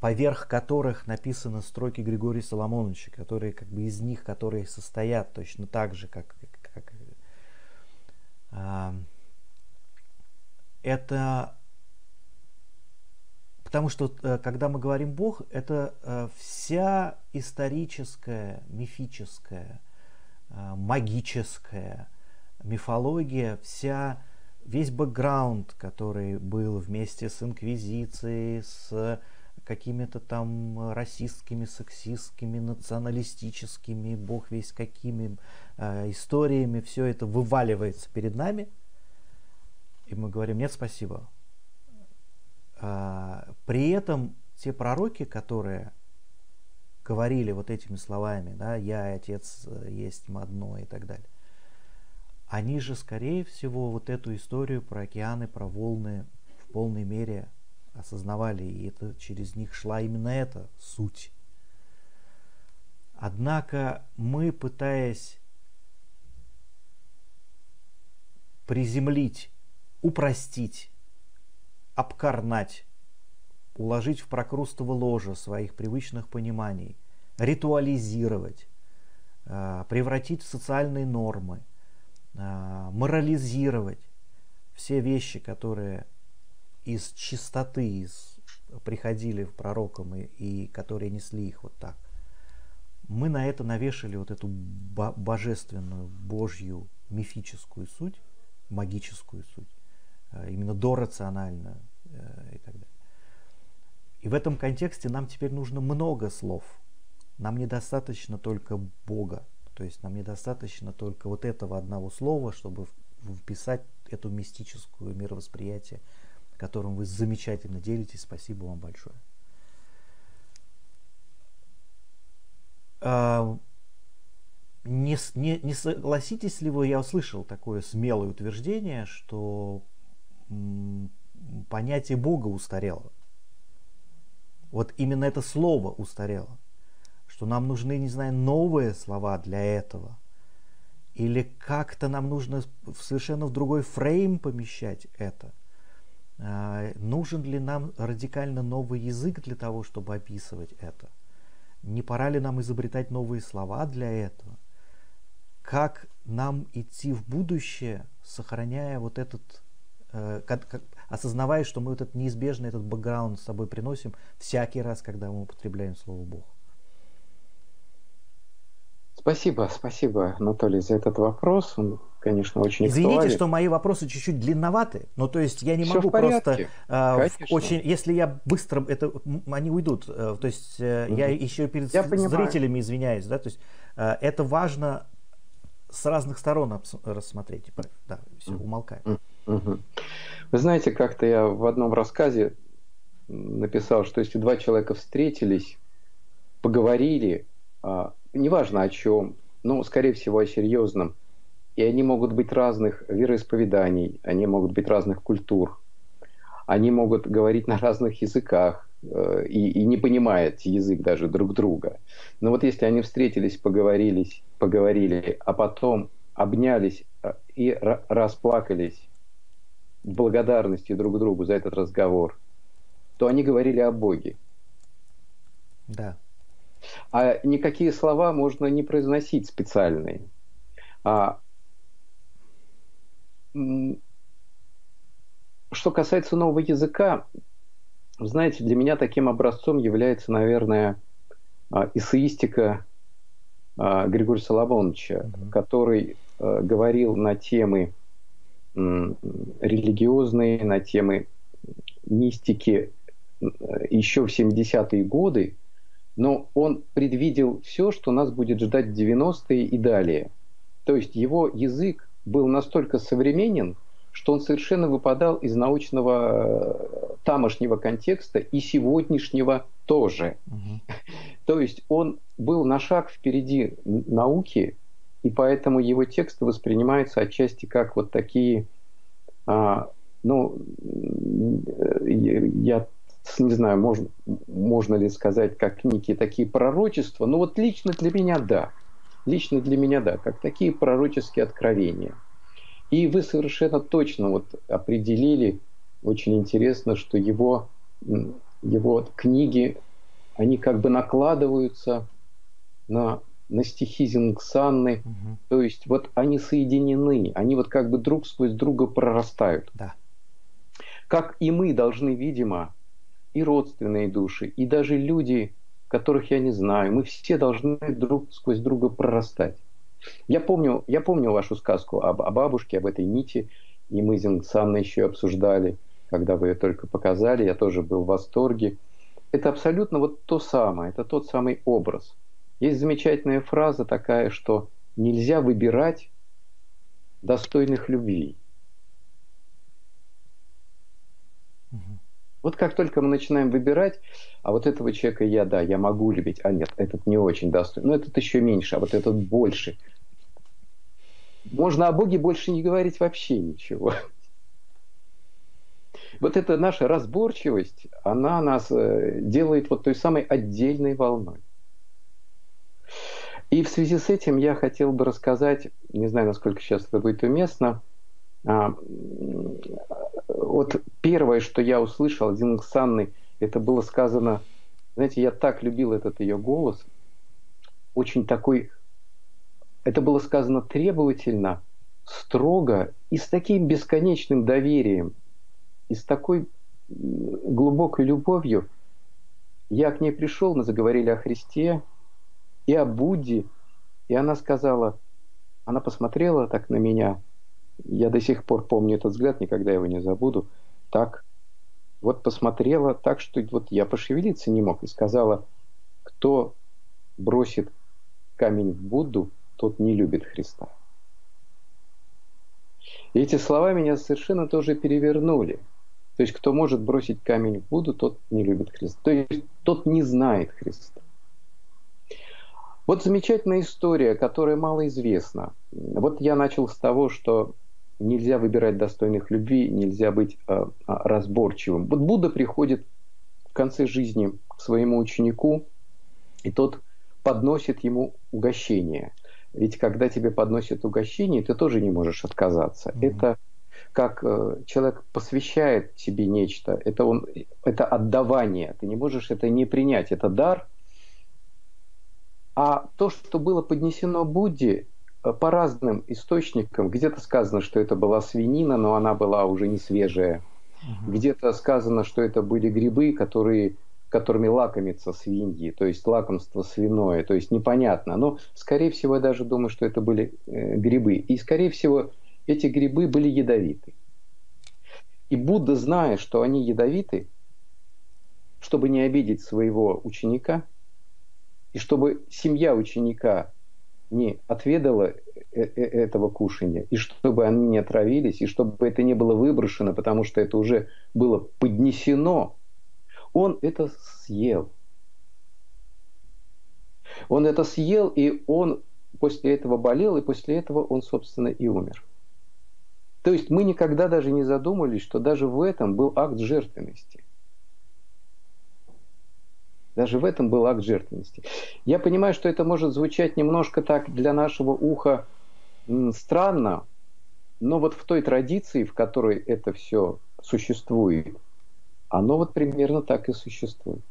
[0.00, 5.94] поверх которых написаны строки Григория Соломоновича, которые как бы из них, которые состоят точно так
[5.94, 6.92] же, как, как
[8.52, 8.94] а,
[10.82, 11.56] это
[13.64, 19.80] потому что э, когда мы говорим Бог, это э, вся историческая, мифическая,
[20.48, 22.08] э, магическая
[22.62, 24.22] мифология, вся
[24.64, 29.20] весь бэкграунд, который был вместе с инквизицией, с
[29.66, 35.36] какими-то там расистскими, сексистскими, националистическими, бог весь какими
[35.76, 38.68] э, историями, все это вываливается перед нами,
[40.06, 41.28] и мы говорим, нет, спасибо.
[42.78, 45.92] А, при этом те пророки, которые
[47.04, 51.28] говорили вот этими словами, да, я отец есть одно и так далее,
[52.46, 56.24] они же, скорее всего, вот эту историю про океаны, про волны
[56.58, 57.48] в полной мере
[57.98, 61.32] осознавали, и это через них шла именно эта суть.
[63.14, 65.38] Однако мы, пытаясь
[68.66, 69.50] приземлить,
[70.02, 70.90] упростить,
[71.94, 72.84] обкарнать,
[73.76, 76.96] уложить в прокрустово ложе своих привычных пониманий,
[77.38, 78.68] ритуализировать,
[79.46, 81.62] а, превратить в социальные нормы,
[82.34, 84.00] а, морализировать
[84.74, 86.06] все вещи, которые
[86.86, 88.38] из чистоты из,
[88.84, 91.96] приходили в пророкам и, и которые несли их вот так.
[93.08, 98.20] Мы на это навешали вот эту божественную, божью, мифическую суть,
[98.70, 99.68] магическую суть,
[100.32, 102.88] э, именно дорациональную э, и так далее.
[104.20, 106.64] И в этом контексте нам теперь нужно много слов.
[107.38, 109.44] Нам недостаточно только Бога.
[109.74, 112.86] То есть нам недостаточно только вот этого одного слова, чтобы
[113.36, 116.00] вписать эту мистическую мировосприятие
[116.56, 118.22] которым вы замечательно делитесь.
[118.22, 119.16] Спасибо вам большое.
[123.00, 123.58] А,
[124.84, 129.82] не, не, не согласитесь ли вы, я услышал такое смелое утверждение, что
[131.68, 133.12] понятие Бога устарело.
[134.70, 136.58] Вот именно это слово устарело.
[137.26, 140.18] Что нам нужны, не знаю, новые слова для этого.
[141.14, 142.62] Или как-то нам нужно
[142.98, 145.52] совершенно в другой фрейм помещать это–
[146.38, 151.08] нужен ли нам радикально новый язык для того, чтобы описывать это?
[151.82, 154.58] Не пора ли нам изобретать новые слова для этого?
[155.62, 159.62] Как нам идти в будущее, сохраняя вот этот,
[160.12, 164.82] э, как, как, осознавая, что мы вот этот неизбежный этот бэкграунд с собой приносим всякий
[164.82, 166.44] раз, когда мы употребляем слово Бог?
[169.14, 171.78] Спасибо, спасибо, Анатолий, за этот вопрос.
[171.78, 173.36] Он, конечно, очень Извините, актуален.
[173.36, 175.06] что мои вопросы чуть-чуть длинноваты.
[175.14, 176.66] Ну, то есть я не Все могу просто...
[176.88, 178.84] Э, очень, если я быстро...
[178.88, 179.12] это
[179.46, 180.06] Они уйдут.
[180.08, 181.16] Э, то есть э, угу.
[181.16, 182.80] я еще перед я зрителями понимаю.
[182.80, 183.26] извиняюсь.
[183.26, 183.38] Да?
[183.38, 183.60] То есть
[183.96, 185.06] э, это важно
[185.88, 187.70] с разных сторон рассмотреть.
[188.08, 189.02] Да, все, умолкаю.
[189.46, 189.78] Угу.
[190.50, 192.54] Вы знаете, как-то я в одном рассказе
[193.28, 195.78] написал, что если два человека встретились,
[196.60, 197.46] поговорили,
[197.82, 201.14] а, неважно о чем, но, скорее всего, о серьезном.
[201.76, 205.78] И они могут быть разных вероисповеданий, они могут быть разных культур,
[206.66, 212.00] они могут говорить на разных языках э, и, и не понимают язык даже друг друга.
[212.40, 217.76] Но вот если они встретились, поговорились, поговорили, а потом обнялись э, и
[218.08, 219.08] расплакались
[220.02, 222.38] в благодарности друг другу за этот разговор,
[223.18, 224.38] то они говорили о Боге.
[225.88, 226.16] Да.
[227.12, 230.28] А никакие слова можно не произносить специальные.
[231.04, 231.40] А,
[235.72, 237.26] что касается нового языка,
[238.18, 241.00] знаете, для меня таким образцом является, наверное,
[241.70, 242.84] а, эссеистика
[243.76, 245.50] а, Григория Соломоновича, mm-hmm.
[245.50, 247.92] который а, говорил на темы
[248.74, 251.28] религиозные, на темы
[252.04, 252.92] мистики
[253.88, 255.56] еще в 70-е годы,
[256.14, 260.30] но он предвидел все, что нас будет ждать в 90-е и далее.
[260.84, 263.76] То есть его язык был настолько современен,
[264.12, 270.36] что он совершенно выпадал из научного э, тамошнего контекста и сегодняшнего тоже.
[270.48, 270.80] Угу.
[271.46, 274.76] То есть он был на шаг впереди науки,
[275.22, 278.66] и поэтому его тексты воспринимаются отчасти как вот такие,
[279.46, 279.90] а,
[280.22, 280.58] ну,
[282.04, 282.86] я
[283.38, 284.08] не знаю, можно,
[284.46, 288.72] можно ли сказать, как некие такие пророчества, но вот лично для меня да.
[289.26, 292.14] Лично для меня да, как такие пророческие откровения.
[292.90, 295.58] И вы совершенно точно вот определили,
[296.02, 297.68] очень интересно, что его,
[298.62, 299.76] его книги,
[300.36, 302.06] они как бы накладываются
[302.86, 305.38] на, на стихи Зингсанны, угу.
[305.48, 309.70] то есть вот они соединены, они вот как бы друг сквозь друга прорастают.
[309.74, 309.94] Да.
[311.08, 312.74] Как и мы должны, видимо,
[313.34, 315.54] и родственные души, и даже люди,
[315.88, 316.92] которых я не знаю.
[316.92, 319.56] Мы все должны друг сквозь друга прорастать.
[320.28, 323.48] Я помню, я помню вашу сказку об, о бабушке, об этой нити,
[323.88, 325.78] и мы с Анной еще обсуждали,
[326.08, 328.78] когда вы ее только показали, я тоже был в восторге.
[329.32, 332.16] это абсолютно вот то самое, это тот самый образ.
[332.60, 336.10] Есть замечательная фраза такая, что нельзя выбирать
[337.22, 338.36] достойных любви.
[342.46, 344.00] Вот как только мы начинаем выбирать,
[344.44, 347.88] а вот этого человека я, да, я могу любить, а нет, этот не очень достойный,
[347.88, 349.76] но этот еще меньше, а вот этот больше.
[351.50, 353.94] Можно о Боге больше не говорить вообще ничего.
[356.20, 361.40] Вот эта наша разборчивость, она нас э, делает вот той самой отдельной волной.
[363.50, 367.24] И в связи с этим я хотел бы рассказать, не знаю, насколько сейчас это будет
[367.24, 367.82] уместно,
[368.46, 368.72] а,
[370.56, 374.40] вот первое, что я услышал от Зинг Санны, это было сказано,
[374.94, 376.86] знаете, я так любил этот ее голос,
[377.94, 378.70] очень такой,
[379.84, 381.62] это было сказано требовательно,
[382.04, 385.12] строго и с таким бесконечным доверием,
[385.90, 386.48] и с такой
[386.88, 388.66] глубокой любовью.
[389.68, 391.82] Я к ней пришел, мы заговорили о Христе
[392.64, 393.44] и о Будде,
[394.08, 394.98] и она сказала,
[395.66, 397.20] она посмотрела так на меня–
[397.84, 400.46] я до сих пор помню этот взгляд, никогда его не забуду.
[400.90, 401.24] Так,
[402.00, 405.44] вот посмотрела так, что вот я пошевелиться не мог и сказала,
[406.02, 406.54] кто
[407.16, 407.70] бросит
[408.36, 410.68] камень в Будду, тот не любит Христа.
[413.14, 415.58] И эти слова меня совершенно тоже перевернули.
[416.16, 418.98] То есть, кто может бросить камень в Будду, тот не любит Христа.
[419.02, 421.00] То есть, тот не знает Христа.
[422.86, 425.54] Вот замечательная история, которая мало известна.
[425.72, 427.54] Вот я начал с того, что
[427.98, 431.86] нельзя выбирать достойных любви, нельзя быть э, разборчивым.
[431.86, 432.86] Вот Будда приходит
[433.50, 435.66] в конце жизни к своему ученику,
[436.42, 436.80] и тот
[437.22, 439.12] подносит ему угощение.
[439.52, 442.90] Ведь когда тебе подносят угощение, ты тоже не можешь отказаться.
[442.90, 443.06] Mm-hmm.
[443.06, 443.38] Это
[443.92, 447.26] как э, человек посвящает тебе нечто, это, он,
[447.64, 450.68] это отдавание, ты не можешь это не принять, это дар.
[452.54, 454.86] А то, что было поднесено Будде,
[455.32, 456.88] по разным источникам.
[456.88, 460.42] Где-то сказано, что это была свинина, но она была уже не свежая.
[460.82, 461.12] Угу.
[461.12, 463.76] Где-то сказано, что это были грибы, которые,
[464.08, 468.16] которыми лакомятся свиньи, то есть лакомство свиное, то есть непонятно.
[468.16, 471.14] Но, скорее всего, я даже думаю, что это были э, грибы.
[471.14, 472.12] И, скорее всего,
[472.46, 473.94] эти грибы были ядовиты.
[475.28, 477.26] И Будда, зная, что они ядовиты,
[478.60, 480.64] чтобы не обидеть своего ученика,
[481.72, 483.52] и чтобы семья ученика
[484.10, 485.14] не отведала э,
[485.52, 490.24] э, этого кушания, и чтобы они не отравились, и чтобы это не было выброшено, потому
[490.24, 492.56] что это уже было поднесено,
[493.32, 493.90] он это
[494.24, 494.70] съел.
[497.28, 498.82] Он это съел, и он
[499.18, 502.04] после этого болел, и после этого он, собственно, и умер.
[503.22, 507.24] То есть мы никогда даже не задумывались, что даже в этом был акт жертвенности.
[509.96, 511.42] Даже в этом был акт жертвенности.
[511.86, 515.26] Я понимаю, что это может звучать немножко так для нашего уха
[516.12, 516.84] странно,
[517.60, 521.38] но вот в той традиции, в которой это все существует,
[522.10, 524.02] оно вот примерно так и существует.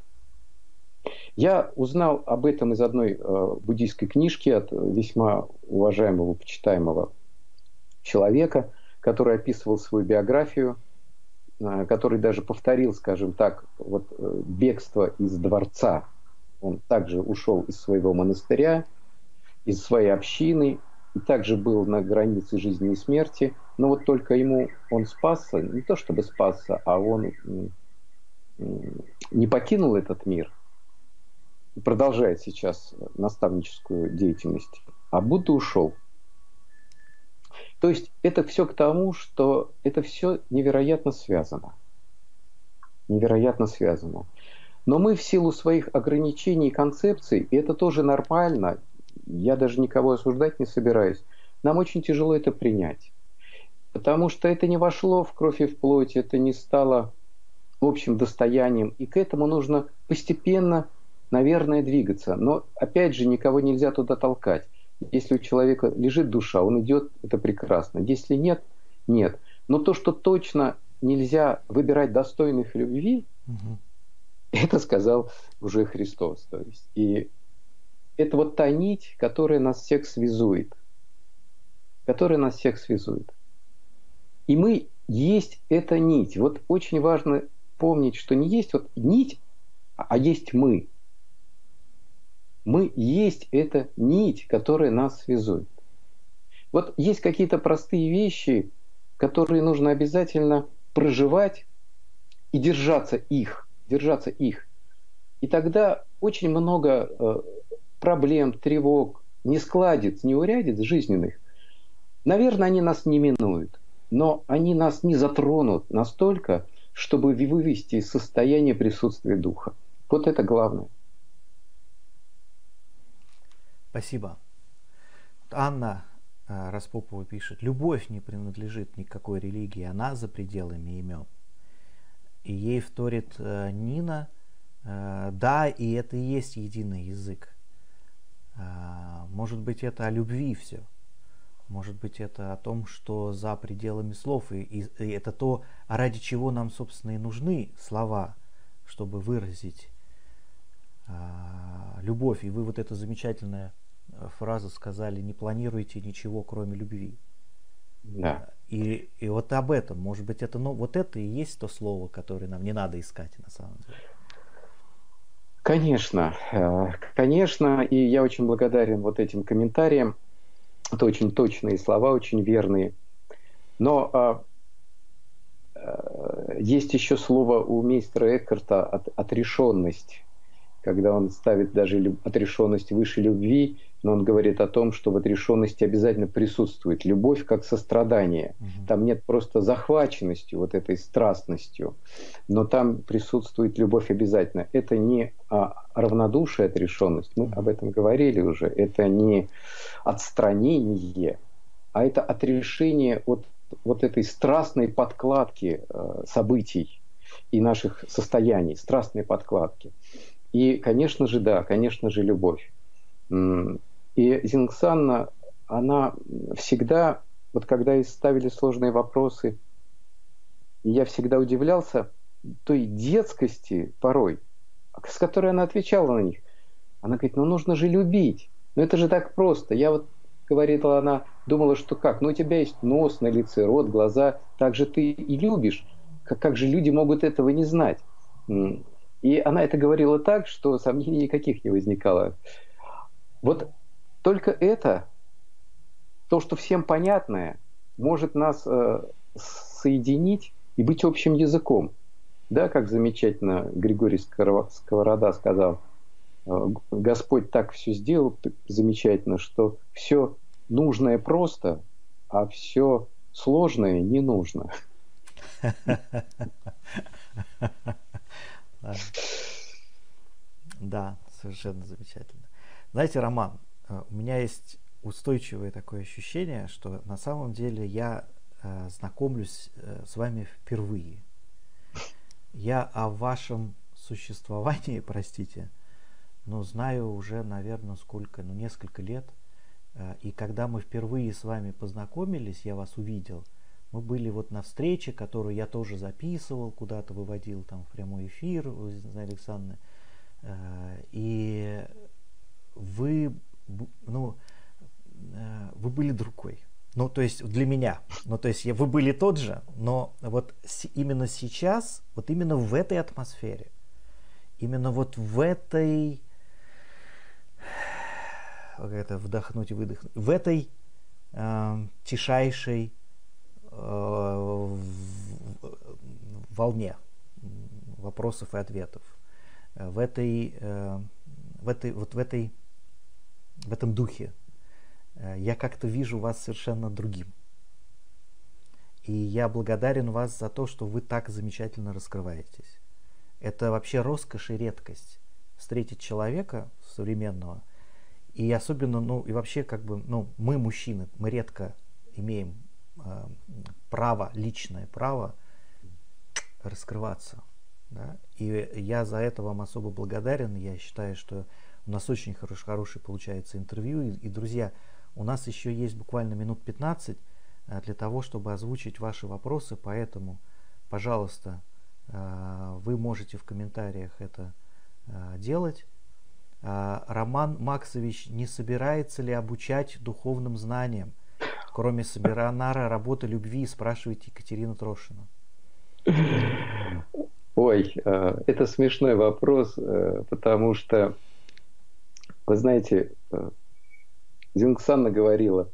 [1.36, 7.11] Я узнал об этом из одной э, буддийской книжки от весьма уважаемого, почитаемого
[8.01, 8.71] человека,
[9.01, 10.95] который описывал свою биографию– Э,
[11.60, 16.06] который даже повторил, скажем так, вот э, бегство из дворца.
[16.62, 18.86] Он также ушел из своего монастыря,
[19.64, 20.80] из своей общины,
[21.14, 25.82] и также был на границе жизни и смерти, но вот только ему он спасся, не
[25.82, 27.32] то чтобы спасся, а он
[29.32, 30.51] не покинул этот мир,
[31.84, 35.93] продолжает сейчас наставническую деятельность, а будто ушел–
[37.80, 41.74] то есть это все к тому, что это все невероятно связано.
[43.08, 44.26] Невероятно связано.
[44.86, 48.80] Но мы в силу своих ограничений и концепций, и это тоже нормально,
[49.26, 51.24] я даже никого осуждать не собираюсь,
[51.64, 53.12] нам очень тяжело это принять.
[53.93, 57.14] Потому что это не вошло в кровь и в плоть, это не стало
[57.82, 58.93] общим достоянием.
[58.97, 60.88] И к этому нужно постепенно,
[61.32, 62.36] наверное, двигаться.
[62.36, 64.68] Но опять же, никого нельзя туда толкать.
[65.12, 68.00] Если у человека лежит душа, он идет, это прекрасно.
[68.00, 68.64] Если нет,
[69.08, 69.39] нет.
[69.68, 73.78] Но то, что точно нельзя выбирать достойных любви, угу.
[74.52, 76.48] это сказал уже Христос.
[76.50, 77.30] То есть, и
[78.18, 80.74] это вот та нить, которая нас всех связует.
[82.06, 83.34] Которая нас всех связует.
[84.48, 86.38] И мы есть эта нить.
[86.38, 87.43] Вот очень важно
[87.78, 89.39] помнить, что не есть вот нить,
[89.98, 90.88] а есть мы
[92.66, 95.70] мы есть эта нить, которая нас связует.
[96.72, 98.72] Вот есть какие-то простые вещи,
[99.18, 101.66] которые нужно обязательно проживать
[102.51, 104.68] и держаться их, держаться их.
[105.41, 107.41] И тогда очень много э,
[107.99, 111.39] проблем, тревог, нескладиц, неурядиц жизненных,
[112.26, 118.74] наверное, они нас не минуют, но они нас не затронут настолько, чтобы вывести из состояния
[118.74, 119.74] присутствия духа.
[120.09, 120.88] Вот это главное.
[123.96, 124.38] Спасибо.
[125.52, 126.04] Анна
[126.50, 131.26] э, Распопова пишет, любовь не принадлежит никакой религии, она за пределами имен.
[132.43, 134.28] И ей вторит э, Нина,
[134.84, 137.56] э, да, и это и есть единый язык.
[139.30, 140.84] Может быть, это о любви все.
[141.70, 144.52] Может быть, это о том, что за пределами слов.
[144.52, 148.36] И, и, и это то, ради чего нам, собственно, и нужны слова,
[148.86, 149.89] чтобы выразить
[152.02, 152.43] любовь.
[152.43, 153.72] И вы вот это замечательное
[154.38, 157.18] фразу сказали, не планируйте ничего, кроме любви.
[158.03, 158.49] Да.
[158.68, 162.07] И, и вот об этом, может быть, это, ну, вот это и есть то слово,
[162.07, 163.99] которое нам не надо искать на самом деле.
[165.61, 170.16] Конечно, э, конечно, и я очень благодарен вот этим комментариям.
[170.91, 172.93] Это очень точные слова, очень верные.
[173.80, 174.43] Но а,
[175.74, 180.24] а, есть еще слово у мистера Эккарта от, отрешенность,
[180.82, 185.84] когда он ставит даже отрешенность выше любви но он говорит о том, что в отрешенности
[185.84, 188.56] обязательно присутствует любовь как сострадание.
[188.60, 188.88] Угу.
[188.88, 191.96] Там нет просто захваченности вот этой страстностью,
[192.48, 194.68] но там присутствует любовь обязательно.
[194.74, 199.48] Это не а, равнодушие, отрешенность, мы об этом говорили уже, это не
[200.04, 201.39] отстранение,
[201.93, 203.46] а это отрешение от
[203.84, 207.02] вот этой страстной подкладки э, событий
[207.52, 209.91] и наших состояний, страстной подкладки.
[210.54, 212.72] И, конечно же, да, конечно же, любовь.
[213.30, 215.30] И Зингсанна,
[215.67, 216.13] она
[216.55, 217.21] всегда,
[217.53, 219.57] вот когда ей ставили сложные вопросы,
[220.84, 222.11] я всегда удивлялся
[222.63, 224.39] той детскости порой,
[225.05, 226.38] с которой она отвечала на них.
[227.01, 228.49] Она говорит, ну нужно же любить.
[228.76, 229.73] Ну это же так просто.
[229.73, 230.07] Я вот,
[230.47, 232.21] говорила она, думала, что как?
[232.21, 234.39] Ну у тебя есть нос на лице, рот, глаза.
[234.57, 235.86] Так же ты и любишь.
[236.23, 237.99] Как, как же люди могут этого не знать?
[238.47, 242.38] И она это говорила так, что сомнений никаких не возникало.
[243.46, 243.70] Вот
[244.24, 245.08] только это,
[246.30, 247.60] то, что всем понятное,
[247.96, 249.04] может нас э,
[249.36, 251.91] соединить и быть общим языком.
[252.50, 255.80] Да, как замечательно Григорий Сковорода сказал,
[256.48, 258.36] э, Господь так все сделал
[258.68, 260.36] замечательно, что все
[260.68, 261.84] нужное просто,
[262.30, 264.72] а все сложное не нужно.
[270.80, 272.45] Да, совершенно замечательно.
[272.96, 278.26] Знаете, Роман, Э, у меня есть устойчивое такое ощущение, что на самом деле я
[278.62, 281.18] э, знакомлюсь э, с вами впервые.
[282.54, 285.70] Я о вашем существовании, простите,
[286.46, 289.28] но знаю уже, наверное, сколько, ну, несколько лет.
[290.22, 293.46] И когда мы впервые с вами познакомились, я вас увидел,
[293.93, 298.68] мы были вот на встрече, которую я тоже записывал, куда-то выводил там в прямой эфир,
[299.16, 299.78] Александр.
[300.41, 301.86] Э, и
[302.76, 303.34] вы
[304.05, 304.38] ну,
[305.34, 306.59] э, вы были другой.
[306.95, 307.99] Ну, то есть для меня.
[308.26, 310.53] Ну, то есть вы были тот же, но вот
[310.93, 313.69] именно сейчас, вот именно в этой атмосфере,
[314.59, 316.21] именно вот в этой,
[318.78, 320.69] как это, вдохнуть и выдохнуть, в этой
[321.34, 322.93] э, тишайшей
[323.71, 324.78] э,
[326.49, 326.95] волне
[327.97, 329.01] вопросов и ответов,
[329.76, 330.99] э, в этой, э,
[331.61, 332.53] в этой, вот в этой
[333.66, 334.34] в этом духе,
[335.16, 337.34] э, я как-то вижу вас совершенно другим.
[339.03, 342.80] И я благодарен вас за то, что вы так замечательно раскрываетесь.
[343.39, 345.20] Это вообще роскошь и редкость
[345.57, 347.63] встретить человека современного.
[348.34, 351.76] И особенно, ну, и вообще, как бы, ну, мы, мужчины, мы редко
[352.16, 352.55] имеем
[352.97, 353.28] э,
[353.89, 355.36] право, личное право
[356.63, 357.43] раскрываться.
[357.91, 358.18] Да?
[358.38, 360.55] И я за это вам особо благодарен.
[360.55, 361.45] Я считаю, что
[361.88, 364.01] у нас очень хорош, хороший получается интервью.
[364.01, 364.71] И, и, друзья,
[365.15, 367.17] у нас еще есть буквально минут 15
[367.67, 369.75] э, для того, чтобы озвучить ваши вопросы.
[369.75, 370.39] Поэтому,
[370.89, 371.61] пожалуйста,
[372.07, 374.53] э, вы можете в комментариях это
[375.07, 375.86] э, делать.
[376.61, 381.13] Роман Максович не собирается ли обучать духовным знаниям,
[381.71, 385.27] кроме Собиранара, работы любви, спрашивает Екатерина Трошина.
[387.55, 391.15] Ой, это смешной вопрос, потому что
[392.48, 393.50] вы знаете, э,
[394.54, 395.70] Зингсанна говорила,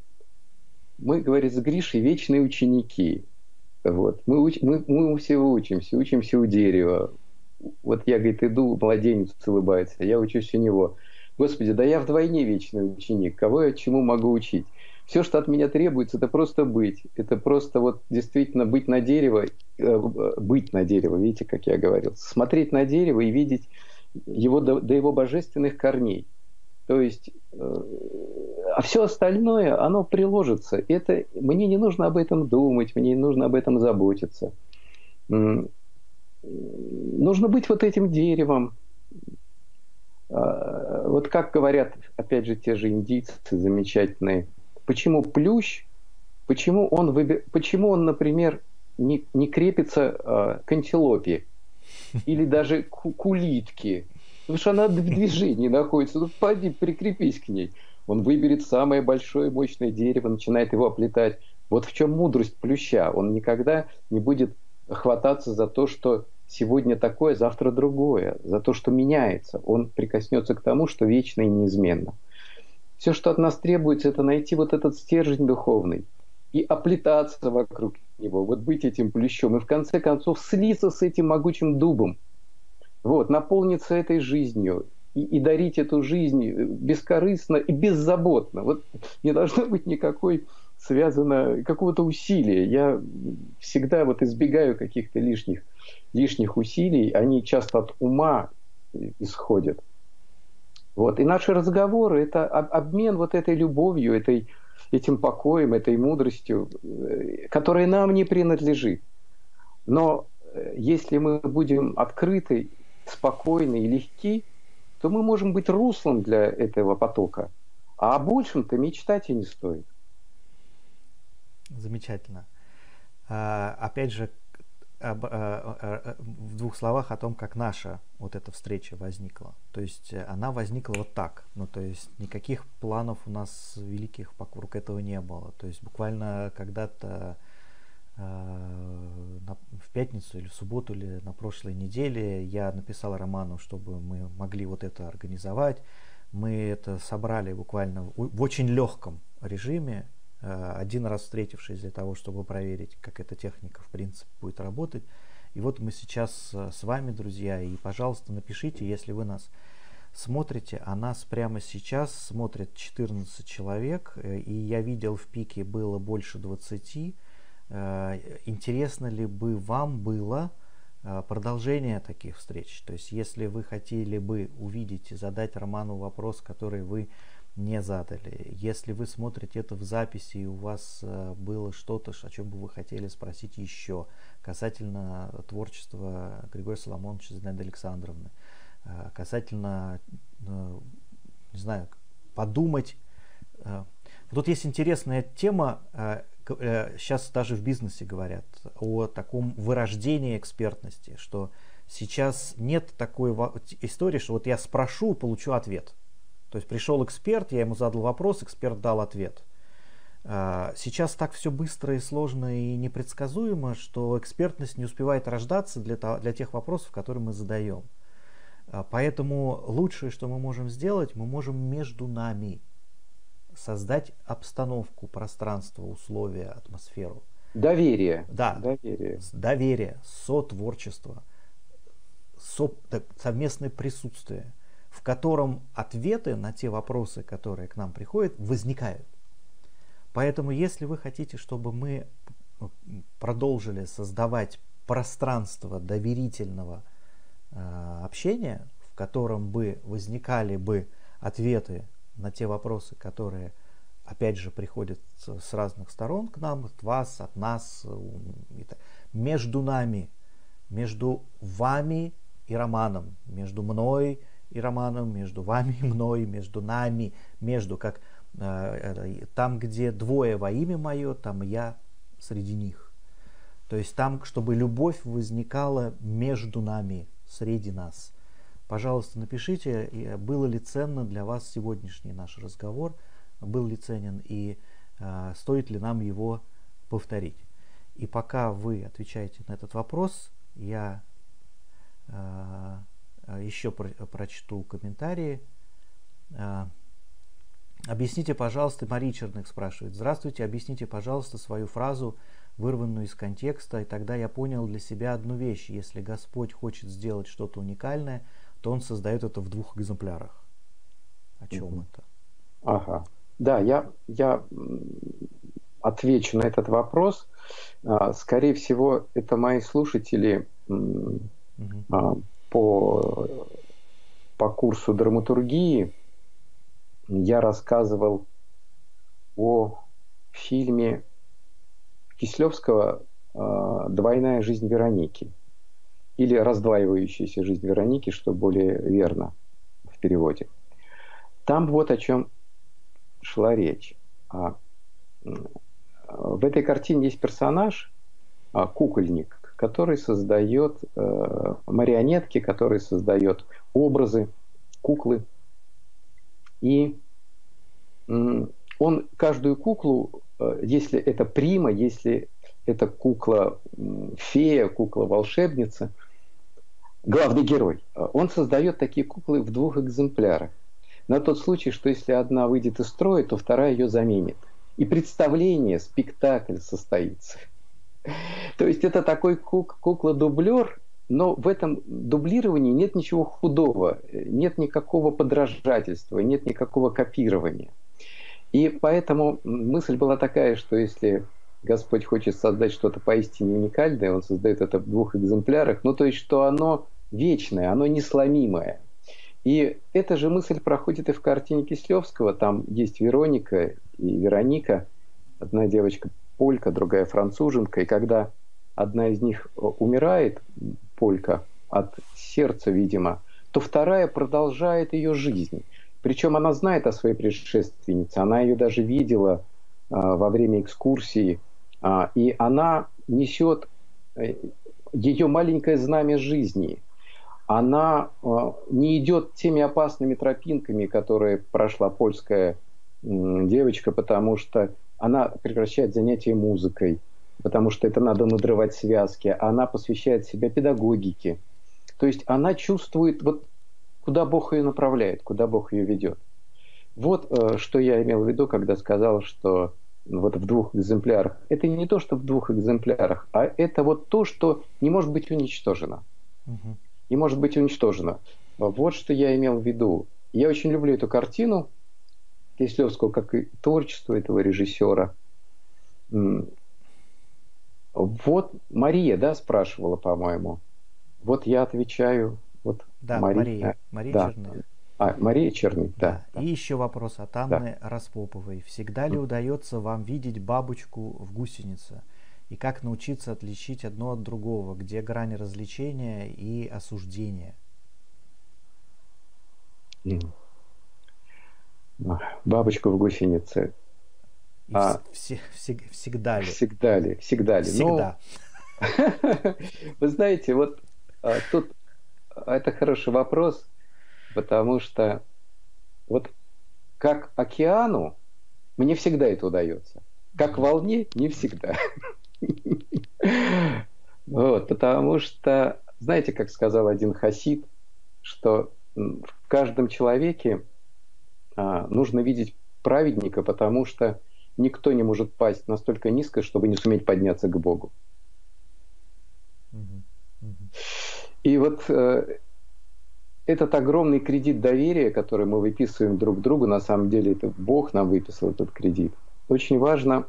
[0.98, 3.26] мы, говорит, с Гришей вечные ученики.
[3.84, 4.22] Вот.
[4.26, 7.12] Мы, уч, мы, мы все учимся, учимся у дерева,
[7.84, 10.98] вот я, говорит, иду, младенец улыбается, я учусь у него.
[11.38, 14.66] Господи, да я вдвойне вечный ученик, кого я чему могу учить?
[15.06, 17.04] Все, что от меня требуется, это просто быть.
[17.16, 19.46] Это просто вот действительно быть на дерево,
[19.78, 19.98] э,
[20.38, 22.14] быть на дерево, видите, как я говорил.
[22.16, 23.68] Смотреть на дерево и видеть
[24.26, 26.28] его до, до его божественных корней.
[26.88, 27.84] То есть, э,
[28.76, 30.84] а все остальное, оно приложится.
[30.88, 34.54] Это, мне не нужно об этом думать, мне не нужно об этом заботиться.
[36.44, 38.74] Нужно быть вот этим деревом,
[40.32, 44.48] а, вот как говорят, опять же, те же индийцы замечательные,
[44.86, 45.86] почему плющ,
[46.48, 47.44] почему он, выби...
[47.52, 48.62] почему он например,
[48.98, 51.46] не, не крепится э, к антилопе
[52.26, 54.06] или даже к, к улитке,
[54.52, 57.72] потому что она в движении находится, ну пойди, прикрепись к ней.
[58.06, 61.39] Он выберет самое большое мощное дерево, начинает его оплетать.
[61.70, 63.12] Вот в чем мудрость плюща.
[63.12, 64.58] Он никогда не будет
[64.89, 69.62] хвататься за то, что сегодня такое, завтра другое, за то, что меняется.
[69.64, 72.14] Он прикоснется к тому, что вечно и неизменно.
[72.97, 76.04] Все, что от нас требуется, это найти вот этот стержень духовный
[76.52, 81.28] и оплетаться вокруг него, вот быть этим плющом, и в конце концов слиться с этим
[81.28, 82.18] могучим дубом,
[83.04, 88.64] вот, наполниться этой жизнью, и, и дарить эту жизнь бескорыстно и беззаботно.
[88.64, 88.86] Вот
[89.24, 90.47] не должно быть никакой
[90.78, 92.66] связано какого-то усилия.
[92.66, 93.02] Я
[93.60, 95.64] всегда вот избегаю каких-то лишних,
[96.14, 97.12] лишних усилий.
[97.12, 98.49] Они часто от ума
[99.20, 99.80] исходят.
[100.95, 101.20] Вот.
[101.20, 104.47] И наши разговоры– это обмен вот этой любовью, этой,
[104.91, 109.02] этим покоем, этой мудростью, э, которая нам не принадлежит.
[109.86, 112.72] Но э, если мы будем открыты,
[113.12, 114.43] спокойны и легки,
[115.01, 117.51] то мы можем быть руслом для этого потока.
[117.97, 119.86] А о большем-то мечтать и не стоит.
[121.70, 122.45] Замечательно.
[123.30, 124.30] А, опять же,
[124.99, 129.55] а, а, в двух словах о том, как наша вот эта встреча возникла.
[129.72, 131.45] То есть э, она возникла вот так.
[131.55, 135.53] Ну, то есть никаких планов у нас великих вокруг этого не было.
[135.53, 137.38] То есть буквально когда-то
[138.18, 144.66] в пятницу или в субботу или на прошлой неделе я написал Роману, чтобы мы могли
[144.66, 145.82] вот это организовать.
[146.32, 150.07] Мы это собрали буквально в очень легком режиме,
[150.41, 155.03] Э, один раз встретившись для того, чтобы проверить, как эта техника в принципе будет работать.
[155.53, 159.49] И вот мы сейчас э, с вами, друзья, и, пожалуйста, напишите, если вы нас
[160.14, 165.99] смотрите, а нас прямо сейчас смотрят 14 человек, э, и я видел в пике было
[165.99, 167.16] больше 20.
[168.46, 170.52] Интересно ли бы вам было
[171.28, 172.82] продолжение таких встреч?
[172.86, 177.10] То есть, если вы хотели бы увидеть и задать Роману вопрос, который вы
[177.56, 178.54] не задали.
[178.56, 182.58] Если вы смотрите это в записи и у вас э, было что-то, о чем бы
[182.58, 184.08] вы хотели спросить еще
[184.42, 188.32] касательно творчества Григория Соломоновича Зинаиды Александровны,
[188.86, 190.00] э, касательно,
[190.46, 190.80] э,
[191.54, 191.90] не знаю,
[192.36, 192.98] подумать.
[194.34, 195.82] Тут есть интересная тема,
[196.46, 201.52] сейчас даже в бизнесе говорят о таком вырождении экспертности, что
[201.88, 203.32] сейчас нет такой
[203.82, 205.94] истории, что вот я спрошу, получу ответ–
[206.52, 209.46] то есть пришел эксперт, я ему задал вопрос, эксперт дал ответ.
[210.26, 215.96] А, сейчас так все быстро и сложно и непредсказуемо, что экспертность не успевает рождаться для,
[215.96, 217.84] для тех вопросов, которые мы задаем.
[218.90, 222.62] Поэтому лучшее, что мы можем сделать, мы можем между нами
[223.56, 227.24] создать обстановку, пространство, условия, атмосферу.
[227.54, 228.26] Доверие.
[228.30, 228.56] Да.
[228.56, 229.20] Доверие.
[229.34, 231.24] Доверие, сотворчество,
[232.38, 232.72] со,
[233.18, 234.54] совместное присутствие
[234.91, 239.08] в котором ответы на те вопросы, которые к нам приходят, возникают.
[240.14, 242.08] Поэтому, если вы хотите, чтобы мы
[243.20, 246.84] продолжили создавать пространство доверительного
[247.52, 250.88] э, общения, в котором бы возникали бы
[251.22, 251.88] ответы
[252.22, 253.54] на те вопросы, которые,
[254.06, 257.86] опять же, приходят с разных сторон к нам, от вас, от нас,
[259.14, 260.10] между нами,
[260.70, 262.14] между вами
[262.48, 268.02] и Романом, между мной и Романом, между вами и мной, между нами, между как
[268.38, 271.78] э, там, где двое во имя мое, там я
[272.20, 272.92] среди них.
[273.68, 278.14] То есть там, чтобы любовь возникала между нами, среди нас.
[278.72, 282.96] Пожалуйста, напишите, было ли ценно для вас сегодняшний наш разговор,
[283.42, 284.58] был ли ценен и
[284.98, 286.42] э, стоит ли нам его
[286.88, 287.36] повторить.
[287.96, 291.04] И пока вы отвечаете на этот вопрос, я
[292.08, 292.86] э, а,
[293.42, 295.42] еще прочту комментарии.
[296.38, 296.70] А,
[297.88, 299.96] объясните, пожалуйста, Мария Черных спрашивает.
[299.96, 302.18] Здравствуйте, объясните, пожалуйста, свою фразу
[302.56, 305.70] вырванную из контекста, и тогда я понял для себя одну вещь.
[305.70, 308.24] Если Господь хочет сделать что-то уникальное,
[308.62, 310.32] то Он создает это в двух экземплярах.
[311.39, 311.82] О чем угу.
[311.82, 312.03] это?
[312.64, 313.03] Ага.
[313.39, 314.43] Да, я, я
[315.82, 317.28] отвечу на этот вопрос.
[317.84, 321.20] А, скорее всего, это мои слушатели угу.
[322.49, 323.28] по,
[324.38, 325.93] по курсу драматургии.
[327.07, 328.26] Я рассказывал
[329.36, 329.80] о
[330.32, 331.03] фильме
[332.18, 333.01] Кислевского
[333.34, 335.34] а, «Двойная жизнь Вероники»
[336.22, 339.34] или «Раздваивающаяся жизнь Вероники», что более верно
[339.86, 340.48] в переводе.
[341.46, 342.30] Там вот о чем
[343.22, 343.96] шла речь.
[344.30, 344.56] А,
[345.24, 347.92] в этой картине есть персонаж,
[348.54, 354.28] а, кукольник, который создает э, марионетки, который создает образы,
[354.82, 355.24] куклы.
[356.62, 357.00] И
[358.08, 362.28] он каждую куклу, э, если это прима, если
[362.66, 363.60] это кукла
[364.18, 365.94] фея, кукла волшебница,
[367.04, 370.52] главный герой, э, он создает такие куклы в двух экземплярах.
[371.08, 374.38] На тот случай, что если одна выйдет из строя, то вторая ее заменит.
[374.78, 377.38] И представление, спектакль состоится.
[378.58, 380.80] То есть это такой кук, кукла-дублер,
[381.10, 387.70] но в этом дублировании нет ничего худого, нет никакого подражательства, нет никакого копирования.
[388.54, 391.26] И поэтому мысль была такая, что если
[391.64, 396.18] Господь хочет создать что-то поистине уникальное, Он создает это в двух экземплярах, ну то есть
[396.18, 398.82] что оно вечное, оно несломимое.
[399.43, 402.34] И эта же мысль проходит и в картине Кислевского.
[402.34, 404.88] Там есть Вероника и Вероника.
[405.39, 407.82] Одна девочка полька, другая француженка.
[407.82, 408.32] И когда
[408.76, 410.41] одна из них умирает,
[410.95, 415.64] полька, от сердца, видимо, то вторая продолжает ее жизнь.
[416.01, 419.43] Причем она знает о своей предшественнице, она ее даже видела
[419.89, 421.39] а, во время экскурсии,
[422.16, 423.68] и она несет
[424.16, 424.36] э,
[424.94, 426.80] ее маленькое знамя жизни.
[427.48, 432.58] Она а, не идет теми опасными тропинками, которые прошла польская
[433.04, 437.00] девочка, потому что она прекращает занятия музыкой,
[437.42, 441.40] потому что это надо надрывать связки, она посвящает себя педагогике.
[441.98, 443.44] То есть она чувствует вот
[444.02, 446.20] куда Бог ее направляет, куда Бог ее ведет.
[446.96, 449.74] Вот э, что я имел в виду, когда сказал, что
[450.06, 451.38] вот в двух экземплярах.
[451.49, 455.32] Это не то, что в двух экземплярах, а это вот то, что не может быть
[455.32, 456.04] уничтожено.
[456.47, 456.78] Угу.
[457.10, 458.20] Не может быть уничтожено.
[458.58, 460.08] Вот что я имел в виду.
[460.34, 461.70] Я очень люблю эту картину
[462.58, 465.14] Кислевского, как и творчество этого режиссера.
[467.93, 470.60] Вот Мария, да, спрашивала, по-моему.
[471.24, 473.43] Вот я отвечаю вот да, Мария.
[473.43, 474.34] Мария, Мария да.
[474.34, 474.64] Черных.
[475.02, 476.24] А, Мария Черных, да.
[476.39, 477.89] И еще вопрос от Анны да.
[477.89, 478.62] Распоповой.
[478.62, 482.04] Всегда ли удается вам видеть бабочку в гусенице?
[482.49, 484.76] И как научиться отличить одно от другого?
[484.76, 487.56] Где грани развлечения и осуждения?
[492.45, 493.74] Бабочка в гусенице.
[494.68, 496.45] И а, вс- вс- всегда ли?
[496.45, 497.16] Всегда ли?
[497.16, 497.64] Всегда ли?
[497.66, 498.20] Всегда.
[498.80, 499.56] Ну,
[499.99, 500.80] вы знаете, вот
[501.24, 501.72] а, тут
[502.36, 503.66] это хороший вопрос,
[504.34, 505.24] потому что
[506.08, 506.30] вот
[506.98, 508.16] как океану
[508.78, 510.02] мне всегда это удается.
[510.38, 511.76] Как волне не всегда.
[514.28, 517.66] Вот, потому что, знаете, как сказал один хасид,
[518.22, 520.64] что в каждом человеке
[521.56, 524.22] а, нужно видеть праведника, потому что
[524.58, 527.92] никто не может пасть настолько низко, чтобы не суметь подняться к Богу.
[531.44, 532.38] И вот э,
[533.52, 538.10] этот огромный кредит доверия, который мы выписываем друг другу, на самом деле это Бог нам
[538.10, 539.14] выписал этот кредит.
[539.47, 540.28] Очень важно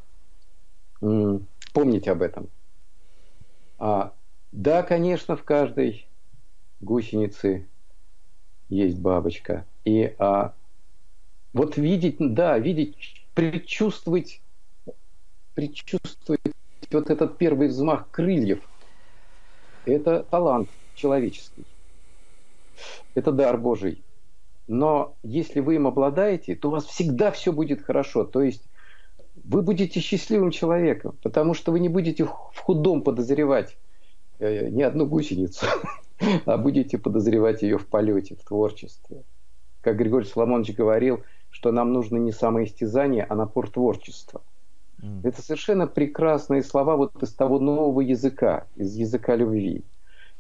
[1.01, 2.49] помнить об этом.
[3.79, 4.13] А,
[4.53, 6.07] да, конечно, в каждой
[6.81, 7.67] гусенице
[8.69, 9.67] есть бабочка.
[9.85, 10.55] И а,
[11.53, 14.41] вот видеть, да, видеть, предчувствовать,
[15.55, 16.41] предчувствовать
[16.91, 18.61] вот этот первый взмах крыльев,
[19.85, 21.65] это талант– человеческий.
[23.15, 24.03] Это дар Божий.
[24.69, 28.25] Но если вы им обладаете, то у вас всегда все будет хорошо.
[28.25, 28.65] То есть
[29.45, 33.77] вы будете счастливым человеком, потому что вы не будете в худом подозревать
[34.39, 35.67] э, ни одну гусеницу,
[36.47, 39.25] а будете подозревать ее в полете, в творчестве.
[39.81, 44.43] Как Григорий Соломонович говорил, что нам нужно не самоистязание, а напор творчества.
[45.03, 45.21] Mm.
[45.25, 49.85] Это совершенно прекрасные слова вот из того нового языка, из языка любви.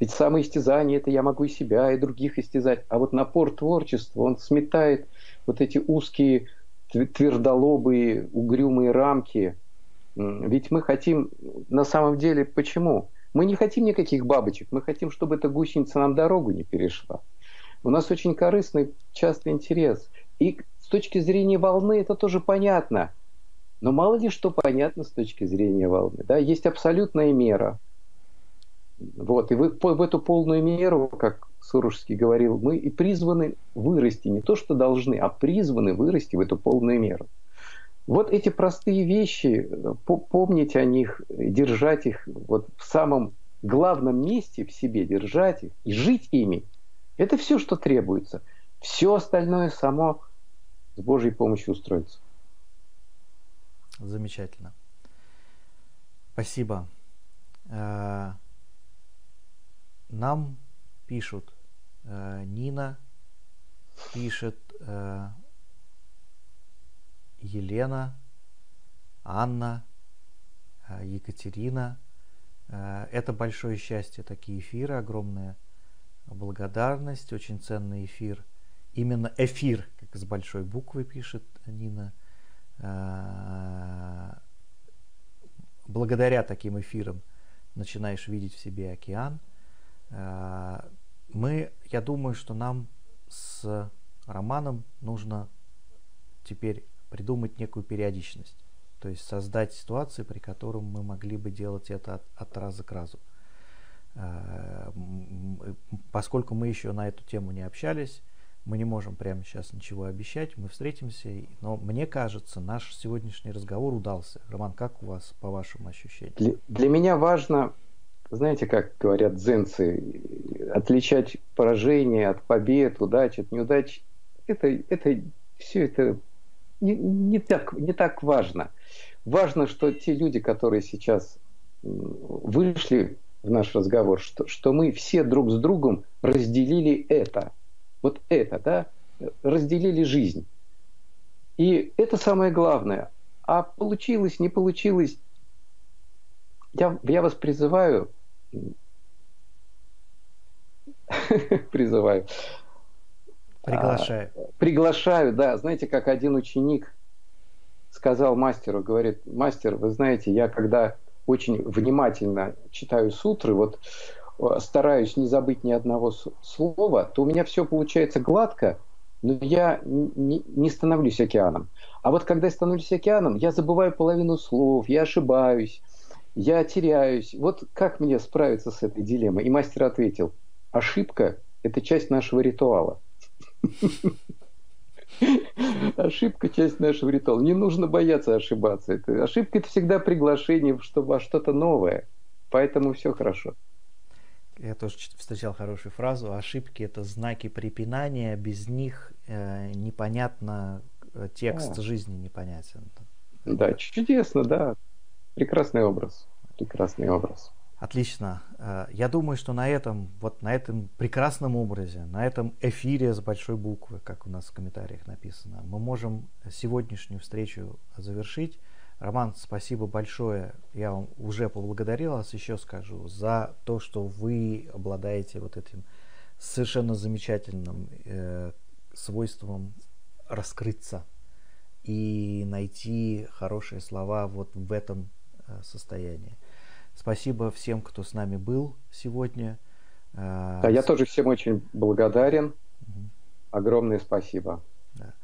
[0.00, 2.84] Ведь самоистязание– это я могу и себя, и других истязать.
[2.88, 5.06] А вот напор творчества, он сметает
[5.46, 6.48] вот эти узкие,
[6.92, 9.56] твердолобые, угрюмые рамки
[10.14, 11.30] Ведь мы хотим,
[11.68, 13.10] на самом деле, почему?
[13.32, 17.22] Мы не хотим никаких бабочек, мы хотим, чтобы эта гусеница нам дорогу не перешла.
[17.82, 20.10] У нас очень корыстный часто интерес.
[20.38, 23.10] И с точки зрения волны это тоже понятно.
[23.80, 26.22] Но мало ли что понятно с точки зрения волны.
[26.24, 26.36] Да?
[26.36, 27.80] Есть абсолютная мера.
[29.16, 29.52] Вот.
[29.52, 34.28] И вы, в эту полную меру, как Сурожский говорил, мы и призваны вырасти.
[34.28, 37.26] Не то, что должны, а призваны вырасти в эту полную меру.
[38.06, 39.70] Вот эти простые вещи,
[40.06, 43.32] помнить о них, держать их вот в самом
[43.62, 46.64] главном месте в себе, держать их и жить ими,
[47.16, 48.42] это все, что требуется.
[48.80, 50.20] Все остальное само
[50.96, 52.18] с Божьей помощью устроится.
[53.98, 54.72] Замечательно.
[56.32, 56.88] Спасибо.
[60.12, 60.58] Нам
[61.06, 61.54] пишут,
[62.04, 62.98] э, Нина
[64.12, 65.28] пишет, э,
[67.40, 68.14] Елена,
[69.24, 69.86] Анна,
[70.86, 71.98] э, Екатерина.
[72.68, 75.56] Э, это большое счастье, такие эфиры, огромная
[76.26, 78.44] благодарность, очень ценный эфир.
[78.92, 82.12] Именно эфир, как с большой буквы пишет Нина.
[82.80, 84.34] Э,
[85.86, 87.22] благодаря таким эфирам
[87.74, 89.40] начинаешь видеть в себе океан.
[90.12, 92.88] Мы, я думаю, что нам
[93.28, 93.90] с
[94.26, 95.48] Романом нужно
[96.44, 98.64] теперь придумать некую периодичность.
[99.00, 102.92] То есть создать ситуации, при котором мы могли бы делать это от, от раза к
[102.92, 103.18] разу.
[104.14, 104.92] Э,
[106.12, 108.22] поскольку мы еще на эту тему не общались,
[108.64, 111.28] мы не можем прямо сейчас ничего обещать, мы встретимся,
[111.60, 114.40] но мне кажется, наш сегодняшний разговор удался.
[114.48, 116.34] Роман, как у вас по вашим ощущениям?
[116.36, 117.72] Для, для меня важно,
[118.32, 120.22] знаете, как говорят дзенцы,
[120.72, 124.02] отличать поражение от побед, удач от неудач.
[124.46, 125.20] Это, это
[125.58, 126.18] все это
[126.80, 128.70] не, не, так, не так важно.
[129.26, 131.38] Важно, что те люди, которые сейчас
[131.82, 137.52] вышли в наш разговор, что, что мы все друг с другом разделили это.
[138.00, 138.86] Вот это, да,
[139.42, 140.46] разделили жизнь.
[141.58, 143.10] И это самое главное.
[143.42, 145.18] А получилось, не получилось,
[146.72, 148.10] я, я вас призываю,
[151.70, 152.26] призываю,
[153.62, 154.30] Приглашаю.
[154.34, 155.56] А, приглашаю, да.
[155.56, 156.94] Знаете, как один ученик
[157.90, 160.96] сказал мастеру, говорит, мастер, вы знаете, я когда
[161.26, 163.78] очень внимательно читаю сутры, вот
[164.40, 168.80] э, стараюсь не забыть ни одного слова, то у меня все получается гладко,
[169.22, 171.68] но я не, не становлюсь океаном.
[172.02, 175.82] А вот когда я становлюсь океаном, я забываю половину слов, я ошибаюсь,
[176.34, 177.34] я теряюсь.
[177.34, 179.44] Вот как мне справиться с этой дилеммой?
[179.44, 180.32] И мастер ответил,
[180.70, 183.00] ошибка– это часть нашего ритуала.
[185.96, 187.40] Ошибка– часть нашего ритуала.
[187.40, 188.94] Не нужно бояться ошибаться.
[188.94, 192.08] Это, ошибка– это всегда приглашение во что-то новое.
[192.50, 193.54] Поэтому все хорошо.
[194.58, 196.32] Я тоже встречал хорошую фразу.
[196.32, 198.36] Ошибки– это знаки препинания.
[198.36, 200.82] Без них э, непонятно,
[201.14, 201.82] э, текст а.
[201.82, 202.90] жизни непонятен.
[203.44, 204.76] Да, чудесно, да.
[205.34, 206.28] Прекрасный образ.
[206.56, 207.52] Прекрасный образ.
[207.78, 208.42] Отлично.
[208.58, 213.20] Э, я думаю, что на этом, вот на этом прекрасном образе, на этом эфире с
[213.20, 218.60] большой буквы, как у нас в комментариях написано, мы можем сегодняшнюю встречу завершить.
[219.00, 220.54] Роман, спасибо большое.
[220.74, 225.82] Я вам уже поблагодарил вас, еще скажу, за то, что вы обладаете вот этим
[226.38, 228.52] совершенно замечательным э,
[228.92, 229.74] свойством
[230.28, 231.04] раскрыться
[231.82, 235.10] и найти хорошие слова вот в этом
[235.62, 236.36] состоянии.
[236.94, 239.58] Спасибо всем, кто с нами был сегодня.
[240.12, 242.54] Да, я тоже всем очень благодарен.
[242.82, 243.00] Угу.
[243.52, 244.60] Огромное спасибо.
[244.94, 245.14] Да.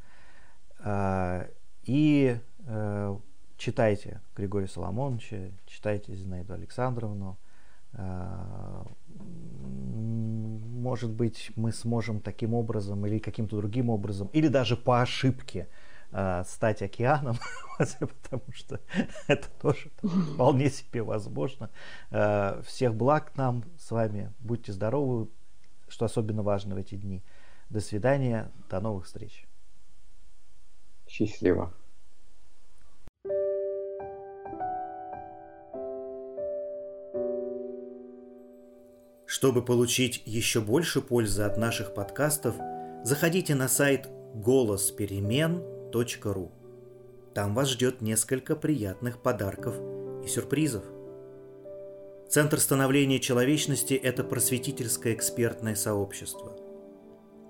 [0.81, 1.47] А,
[1.85, 3.17] и э,
[3.57, 7.37] читайте Григория Соломоновича, читайте Зинаиду Александровну.
[7.95, 8.87] А,
[10.79, 15.69] может быть, мы сможем таким образом или каким-то другим образом, или даже по ошибке
[16.13, 17.37] э, стать океаном,
[17.79, 18.81] потому что
[19.27, 19.91] это тоже
[20.35, 21.71] вполне себе возможно.
[22.11, 24.33] Э, всех благ нам с вами.
[24.39, 25.29] Будьте здоровы,
[25.89, 27.23] что особенно важно в эти дни.
[27.71, 29.47] До свидания, до новых встреч.
[31.07, 31.73] Счастливо.
[39.27, 42.57] Чтобы получить еще больше пользы от наших подкастов,
[43.05, 46.51] заходите на сайт «Голос перемен» ру.
[47.35, 49.75] Там вас ждет несколько приятных подарков
[50.25, 50.85] и сюрпризов.
[52.29, 56.57] Центр становления человечности– это просветительское экспертное сообщество.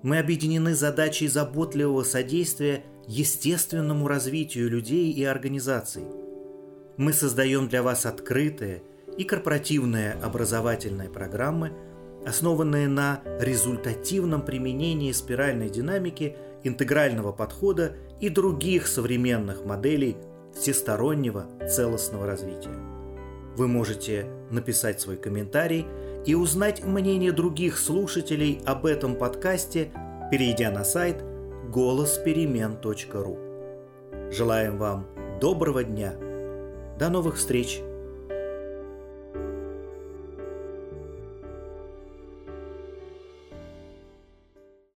[0.03, 6.03] Мы объединены задачей заботливого содействия естественному развитию людей и организаций.
[6.95, 8.83] Мы создаем для вас открытые
[9.17, 11.73] и корпоративные образовательные программы,
[12.25, 20.17] основанные на результативном применении спиральной динамики, интегрального подхода и других современных моделей
[20.53, 22.75] всестороннего целостного развития.
[23.55, 25.85] Вы можете написать свой комментарий
[26.25, 29.91] и узнать мнение других слушателей об этом подкасте,
[30.31, 31.23] перейдя на сайт
[31.69, 33.37] голосперемен.ру.
[34.31, 35.07] Желаем вам
[35.39, 36.13] доброго дня.
[36.97, 37.81] До новых встреч!